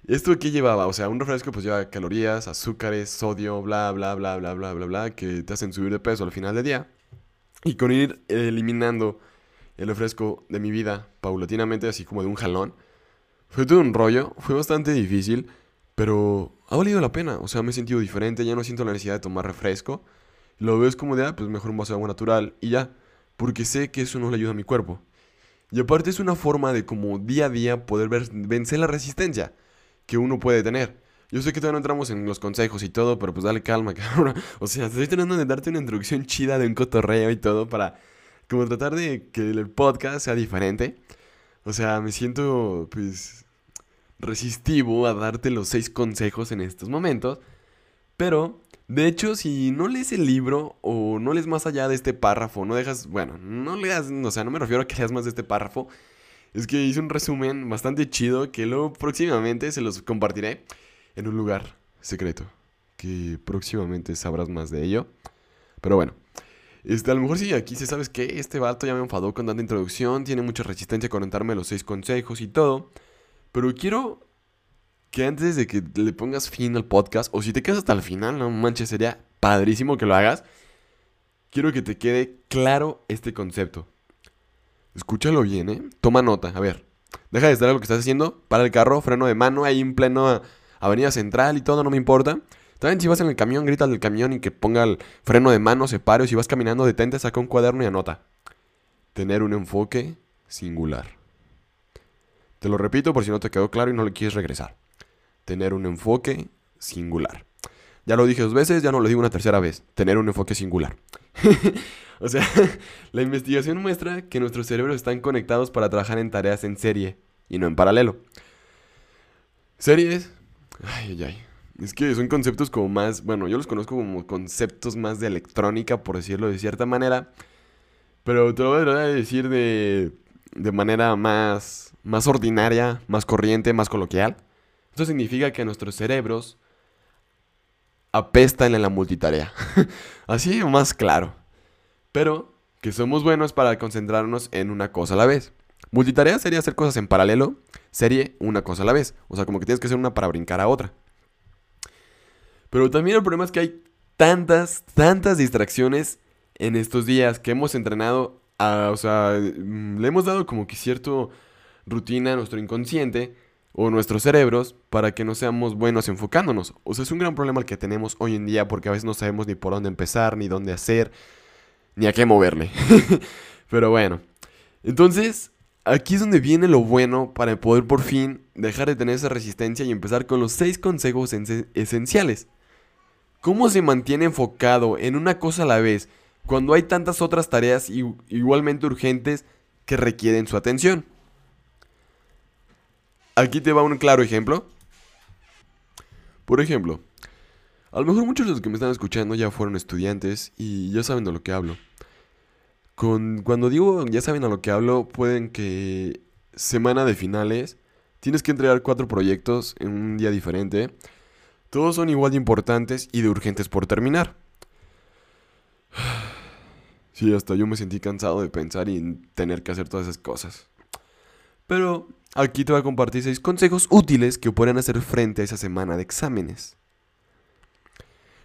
¿Esto 0.10 0.40
qué 0.40 0.50
llevaba? 0.50 0.88
O 0.88 0.94
sea, 0.94 1.08
un 1.08 1.20
refresco 1.20 1.52
pues 1.52 1.64
lleva 1.64 1.88
calorías, 1.92 2.48
azúcares, 2.48 3.12
sodio, 3.12 3.62
bla, 3.62 3.92
bla, 3.92 4.16
bla, 4.16 4.38
bla, 4.38 4.56
bla, 4.56 4.74
bla, 4.74 4.86
bla, 4.88 5.10
que 5.12 5.44
te 5.44 5.54
hacen 5.54 5.72
subir 5.72 5.92
de 5.92 6.00
peso 6.00 6.24
al 6.24 6.32
final 6.32 6.56
del 6.56 6.64
día. 6.64 6.90
Y 7.64 7.76
con 7.76 7.92
ir 7.92 8.20
eliminando 8.28 9.20
el 9.78 9.88
refresco 9.88 10.48
de 10.50 10.60
mi 10.60 10.72
vida 10.72 11.08
paulatinamente, 11.22 11.88
así 11.88 12.06
como 12.06 12.24
de 12.24 12.28
un 12.28 12.34
jalón, 12.34 12.74
fue 13.50 13.68
todo 13.68 13.82
un 13.82 13.94
rollo, 13.94 14.34
fue 14.40 14.56
bastante 14.56 14.94
difícil. 14.94 15.46
Pero 15.94 16.58
ha 16.70 16.76
valido 16.76 17.00
la 17.02 17.12
pena, 17.12 17.38
o 17.38 17.48
sea, 17.48 17.62
me 17.62 17.70
he 17.70 17.74
sentido 17.74 18.00
diferente, 18.00 18.44
ya 18.46 18.56
no 18.56 18.64
siento 18.64 18.86
la 18.86 18.94
necesidad 18.94 19.14
de 19.14 19.20
tomar 19.20 19.46
refresco. 19.46 20.04
Lo 20.58 20.80
veo 20.80 20.90
es 20.90 20.96
como 20.96 21.16
de, 21.18 21.28
ah, 21.28 21.36
pues 21.36 21.48
mejor 21.50 21.70
un 21.70 21.78
vaso 21.78 21.94
de 21.94 21.98
agua 21.98 22.08
natural 22.08 22.56
y 22.62 22.72
ya, 22.72 22.96
porque 23.38 23.64
sé 23.64 23.92
que 23.92 24.02
eso 24.02 24.18
no 24.18 24.32
le 24.32 24.38
ayuda 24.38 24.52
a 24.52 24.56
mi 24.56 24.64
cuerpo. 24.64 25.00
Y 25.70 25.80
aparte 25.80 26.10
es 26.10 26.20
una 26.20 26.34
forma 26.34 26.74
de 26.74 26.84
como 26.84 27.20
día 27.20 27.46
a 27.46 27.50
día 27.50 27.86
poder 27.86 28.10
vencer 28.10 28.80
la 28.80 28.88
resistencia 28.88 29.54
que 30.10 30.18
uno 30.18 30.40
puede 30.40 30.64
tener. 30.64 30.98
Yo 31.32 31.42
sé 31.44 31.54
que 31.54 31.62
todavía 31.62 31.74
no 31.74 31.78
entramos 31.78 32.10
en 32.10 32.26
los 32.26 32.40
consejos 32.40 32.82
y 32.82 32.90
todo, 32.90 33.20
pero 33.20 33.32
pues 33.32 33.44
dale 33.44 33.62
calma, 33.62 33.94
cabrón. 33.96 34.34
O 34.60 34.66
sea, 34.66 34.88
estoy 34.88 35.08
tratando 35.08 35.38
de 35.38 35.46
darte 35.46 35.70
una 35.70 35.80
introducción 35.80 36.26
chida 36.26 36.58
de 36.58 36.66
un 36.66 36.74
cotorreo 36.74 37.30
y 37.30 37.36
todo 37.36 37.70
para 37.70 38.00
como 38.50 38.66
tratar 38.66 38.96
de 38.96 39.30
que 39.32 39.42
el 39.42 39.70
podcast 39.70 40.26
sea 40.26 40.34
diferente. 40.34 40.98
O 41.64 41.74
sea, 41.74 42.02
me 42.02 42.12
siento 42.12 42.88
pues 42.92 43.46
resistivo 44.18 45.06
a 45.06 45.14
darte 45.14 45.52
los 45.52 45.70
seis 45.70 45.92
consejos 45.92 46.52
en 46.52 46.62
estos 46.62 46.90
momentos. 46.90 47.40
Pero, 48.18 48.62
de 48.88 49.06
hecho, 49.06 49.36
si 49.36 49.70
no 49.72 49.88
lees 49.88 50.12
el 50.12 50.26
libro 50.26 50.78
o 50.82 51.20
no 51.20 51.34
lees 51.34 51.46
más 51.46 51.68
allá 51.68 51.88
de 51.88 51.96
este 51.96 52.14
párrafo, 52.16 52.66
no 52.66 52.74
dejas, 52.74 53.08
bueno, 53.08 53.38
no 53.38 53.78
leas, 53.78 54.10
o 54.12 54.32
sea, 54.32 54.44
no 54.44 54.52
me 54.52 54.60
refiero 54.60 54.82
a 54.82 54.88
que 54.88 54.96
leas 54.96 55.12
más 55.12 55.26
de 55.26 55.30
este 55.30 55.44
párrafo. 55.44 55.88
Es 56.54 56.68
que 56.68 56.84
hice 56.84 57.00
un 57.00 57.10
resumen 57.10 57.70
bastante 57.70 58.10
chido 58.10 58.52
que 58.52 58.66
luego 58.66 58.94
próximamente 58.94 59.72
se 59.72 59.82
los 59.82 60.02
compartiré 60.02 60.66
en 61.16 61.28
un 61.28 61.38
lugar 61.38 61.76
secreto. 62.02 62.50
Que 62.98 63.40
próximamente 63.44 64.16
sabrás 64.16 64.50
más 64.50 64.70
de 64.72 64.84
ello. 64.84 65.08
Pero 65.82 65.96
bueno, 65.96 66.14
este, 66.84 67.12
a 67.12 67.14
lo 67.14 67.22
mejor 67.22 67.38
sí, 67.38 67.54
aquí 67.54 67.76
se 67.76 67.86
sabes 67.86 68.10
que 68.10 68.40
este 68.40 68.60
vato 68.60 68.88
ya 68.88 68.94
me 68.94 69.02
enfadó 69.02 69.34
con 69.34 69.46
tanta 69.46 69.62
introducción, 69.62 70.24
tiene 70.24 70.42
mucha 70.42 70.64
resistencia 70.64 71.08
a 71.08 71.10
contarme 71.10 71.56
los 71.56 71.68
seis 71.68 71.84
consejos 71.84 72.42
y 72.42 72.48
todo. 72.48 72.92
Pero 73.52 73.74
quiero 73.74 74.28
que 75.12 75.26
antes 75.26 75.56
de 75.56 75.68
que 75.68 75.84
le 75.96 76.14
pongas 76.14 76.50
fin 76.50 76.76
al 76.76 76.86
podcast, 76.86 77.30
o 77.34 77.42
si 77.42 77.54
te 77.54 77.64
quedas 77.64 77.80
hasta 77.80 77.94
el 77.94 78.02
final, 78.02 78.38
no 78.38 78.50
manches, 78.50 78.90
sería 78.90 79.24
padrísimo 79.40 79.98
que 79.98 80.06
lo 80.06 80.16
hagas. 80.16 80.44
Quiero 81.50 81.74
que 81.74 81.82
te 81.82 81.98
quede 81.98 82.42
claro 82.48 83.06
este 83.08 83.34
concepto. 83.34 83.88
Escúchalo 84.96 85.42
bien, 85.44 85.70
¿eh? 85.70 85.82
Toma 86.02 86.22
nota, 86.22 86.50
a 86.50 86.60
ver. 86.60 86.86
Deja 87.32 87.48
de 87.48 87.54
estar 87.54 87.70
lo 87.72 87.80
que 87.80 87.84
estás 87.84 88.00
haciendo, 88.00 88.42
para 88.48 88.64
el 88.64 88.72
carro, 88.72 89.02
freno 89.02 89.26
de 89.28 89.36
mano, 89.36 89.64
ahí 89.64 89.82
en 89.82 89.96
pleno 89.96 90.42
avenida 90.80 91.12
central 91.12 91.58
y 91.58 91.62
todo, 91.62 91.84
no 91.84 91.90
me 91.90 91.98
importa. 91.98 92.40
También 92.80 93.02
si 93.02 93.08
vas 93.08 93.20
en 93.20 93.28
el 93.28 93.36
camión, 93.36 93.66
grita 93.66 93.86
al 93.86 94.00
camión 94.00 94.34
y 94.34 94.40
que 94.40 94.52
ponga 94.52 94.84
el 94.84 95.00
freno 95.24 95.52
de 95.52 95.60
mano, 95.60 95.88
se 95.88 96.00
pare, 96.00 96.24
o 96.24 96.28
si 96.28 96.36
vas 96.36 96.48
caminando, 96.48 96.86
detente, 96.86 97.20
saca 97.20 97.40
un 97.40 97.48
cuaderno 97.48 97.84
y 97.84 97.86
anota. 97.86 98.22
tener 99.14 99.44
un 99.44 99.54
enfoque 99.54 100.16
singular. 100.48 101.18
Te 102.60 102.70
lo 102.70 102.78
repito 102.78 103.14
por 103.14 103.26
si 103.26 103.32
no 103.32 103.40
te 103.40 103.50
quedó 103.50 103.70
claro 103.70 103.92
y 103.92 103.94
no 103.94 104.06
le 104.06 104.14
quieres 104.14 104.34
regresar. 104.34 104.76
Tener 105.46 105.74
un 105.74 105.86
enfoque 105.86 106.48
singular. 106.78 107.46
Ya 108.10 108.16
lo 108.16 108.26
dije 108.26 108.42
dos 108.42 108.56
veces, 108.56 108.82
ya 108.82 108.92
no 108.92 109.02
lo 109.02 109.08
digo 109.08 109.20
una 109.20 109.30
tercera 109.30 109.60
vez. 109.60 109.84
Tener 109.94 110.18
un 110.18 110.28
enfoque 110.28 110.56
singular. 110.56 110.96
o 112.20 112.28
sea, 112.28 112.44
la 113.12 113.22
investigación 113.22 113.78
muestra 113.78 114.24
que 114.24 114.40
nuestros 114.40 114.66
cerebros 114.66 114.96
están 114.96 115.20
conectados 115.20 115.70
para 115.70 115.92
trabajar 115.92 116.18
en 116.18 116.32
tareas 116.32 116.64
en 116.64 116.76
serie 116.76 117.18
y 117.50 117.60
no 117.60 117.68
en 117.68 117.76
paralelo. 117.76 118.18
Series. 119.78 120.32
Ay, 120.84 121.10
ay, 121.12 121.24
ay. 121.24 121.38
Es 121.84 121.94
que 121.94 122.16
son 122.16 122.28
conceptos 122.30 122.72
como 122.72 122.90
más, 122.90 123.24
bueno, 123.24 123.48
yo 123.48 123.58
los 123.58 123.68
conozco 123.68 123.96
como 123.96 124.26
conceptos 124.26 124.96
más 124.96 125.20
de 125.20 125.28
electrónica, 125.28 126.02
por 126.02 126.16
decirlo 126.16 126.50
de 126.50 126.58
cierta 126.58 126.88
manera. 126.88 127.32
Pero 128.24 128.56
te 128.56 128.64
lo 128.64 128.70
voy 128.72 128.90
a 128.90 129.02
decir 129.02 129.50
de, 129.50 130.14
de 130.56 130.72
manera 130.72 131.16
más, 131.16 131.94
más 132.02 132.26
ordinaria, 132.26 133.04
más 133.08 133.28
corriente, 133.28 133.72
más 133.72 133.88
coloquial. 133.88 134.36
Esto 134.90 135.06
significa 135.06 135.54
que 135.54 135.64
nuestros 135.64 135.94
cerebros 135.94 136.58
apestan 138.12 138.76
en 138.76 138.82
la 138.82 138.90
multitarea. 138.90 139.54
Así 140.28 140.64
más 140.64 140.94
claro. 140.94 141.36
Pero 142.12 142.54
que 142.82 142.92
somos 142.92 143.24
buenos 143.24 143.54
para 143.54 143.78
concentrarnos 143.78 144.50
en 144.52 144.72
una 144.72 144.92
cosa 144.92 145.14
a 145.14 145.18
la 145.18 145.26
vez. 145.26 145.54
Multitarea 145.92 146.38
sería 146.40 146.60
hacer 146.60 146.76
cosas 146.76 146.98
en 146.98 147.08
paralelo, 147.08 147.56
serie 147.92 148.36
una 148.40 148.64
cosa 148.64 148.84
a 148.84 148.86
la 148.86 148.94
vez. 148.94 149.16
O 149.28 149.36
sea, 149.36 149.46
como 149.46 149.60
que 149.60 149.66
tienes 149.66 149.80
que 149.80 149.88
hacer 149.88 149.98
una 149.98 150.14
para 150.14 150.28
brincar 150.28 150.62
a 150.62 150.68
otra. 150.68 150.94
Pero 152.70 152.90
también 152.90 153.18
el 153.18 153.24
problema 153.24 153.46
es 153.46 153.52
que 153.52 153.60
hay 153.60 153.84
tantas, 154.18 154.84
tantas 154.94 155.38
distracciones 155.38 156.20
en 156.56 156.76
estos 156.76 157.06
días 157.06 157.40
que 157.40 157.52
hemos 157.52 157.74
entrenado, 157.74 158.42
a, 158.58 158.90
o 158.92 158.98
sea, 158.98 159.32
le 159.40 160.08
hemos 160.08 160.26
dado 160.26 160.46
como 160.46 160.68
que 160.68 160.76
cierto 160.76 161.30
rutina 161.86 162.34
a 162.34 162.36
nuestro 162.36 162.60
inconsciente 162.60 163.36
o 163.82 163.90
nuestros 163.90 164.24
cerebros 164.24 164.76
para 164.90 165.14
que 165.14 165.24
no 165.24 165.36
seamos 165.36 165.74
buenos 165.74 166.10
enfocándonos. 166.10 166.74
O 166.84 166.94
sea, 166.94 167.04
es 167.04 167.12
un 167.12 167.20
gran 167.20 167.34
problema 167.34 167.62
el 167.62 167.66
que 167.66 167.78
tenemos 167.78 168.18
hoy 168.20 168.36
en 168.36 168.46
día 168.46 168.68
porque 168.68 168.90
a 168.90 168.92
veces 168.92 169.06
no 169.06 169.14
sabemos 169.14 169.48
ni 169.48 169.56
por 169.56 169.72
dónde 169.72 169.88
empezar, 169.88 170.36
ni 170.36 170.50
dónde 170.50 170.74
hacer, 170.74 171.14
ni 171.96 172.06
a 172.06 172.12
qué 172.12 172.26
moverle. 172.26 172.72
Pero 173.70 173.90
bueno, 173.90 174.20
entonces 174.84 175.52
aquí 175.86 176.16
es 176.16 176.20
donde 176.20 176.42
viene 176.42 176.68
lo 176.68 176.82
bueno 176.82 177.34
para 177.34 177.58
poder 177.62 177.88
por 177.88 178.02
fin 178.02 178.42
dejar 178.54 178.90
de 178.90 178.98
tener 178.98 179.16
esa 179.16 179.30
resistencia 179.30 179.86
y 179.86 179.92
empezar 179.92 180.26
con 180.26 180.42
los 180.42 180.52
seis 180.52 180.78
consejos 180.78 181.32
esenciales. 181.74 182.50
¿Cómo 183.40 183.70
se 183.70 183.82
mantiene 183.82 184.26
enfocado 184.26 184.98
en 184.98 185.16
una 185.16 185.40
cosa 185.40 185.64
a 185.64 185.68
la 185.68 185.80
vez 185.80 186.10
cuando 186.46 186.74
hay 186.74 186.84
tantas 186.84 187.22
otras 187.22 187.50
tareas 187.50 187.90
igualmente 187.90 188.88
urgentes 188.88 189.46
que 189.86 189.96
requieren 189.96 190.48
su 190.48 190.58
atención? 190.58 191.06
Aquí 193.40 193.62
te 193.62 193.72
va 193.72 193.84
un 193.84 193.98
claro 193.98 194.22
ejemplo. 194.22 194.66
Por 196.44 196.60
ejemplo, 196.60 197.00
a 197.90 198.02
lo 198.02 198.06
mejor 198.06 198.26
muchos 198.26 198.46
de 198.46 198.52
los 198.52 198.60
que 198.60 198.68
me 198.68 198.76
están 198.76 198.92
escuchando 198.92 199.34
ya 199.34 199.50
fueron 199.50 199.78
estudiantes 199.78 200.52
y 200.58 200.92
ya 200.92 201.04
saben 201.04 201.24
de 201.24 201.32
lo 201.32 201.42
que 201.42 201.54
hablo. 201.54 201.78
Con, 202.96 203.42
cuando 203.44 203.70
digo 203.70 204.06
ya 204.08 204.20
saben 204.20 204.44
a 204.44 204.50
lo 204.50 204.60
que 204.60 204.72
hablo, 204.72 205.08
pueden 205.08 205.52
que 205.52 206.20
semana 206.54 207.06
de 207.06 207.16
finales 207.16 207.78
tienes 208.20 208.44
que 208.44 208.52
entregar 208.52 208.82
cuatro 208.82 209.08
proyectos 209.08 209.74
en 209.80 209.88
un 209.94 210.18
día 210.18 210.32
diferente. 210.32 210.94
Todos 211.70 211.96
son 211.96 212.10
igual 212.10 212.32
de 212.32 212.38
importantes 212.38 213.08
y 213.14 213.22
de 213.22 213.30
urgentes 213.30 213.70
por 213.70 213.88
terminar. 213.88 214.36
Sí, 217.14 217.34
hasta 217.34 217.54
yo 217.56 217.68
me 217.68 217.76
sentí 217.76 218.00
cansado 218.00 218.42
de 218.42 218.48
pensar 218.48 218.88
y 218.88 219.20
tener 219.34 219.62
que 219.62 219.74
hacer 219.74 219.90
todas 219.90 220.08
esas 220.08 220.18
cosas. 220.18 220.70
Pero 221.68 222.08
Aquí 222.36 222.64
te 222.64 222.72
voy 222.72 222.80
a 222.80 222.84
compartir 222.84 223.24
seis 223.24 223.40
consejos 223.40 223.88
útiles 223.90 224.38
que 224.38 224.52
pueden 224.52 224.78
hacer 224.78 225.02
frente 225.02 225.42
a 225.42 225.46
esa 225.46 225.58
semana 225.58 225.98
de 225.98 226.04
exámenes. 226.04 226.78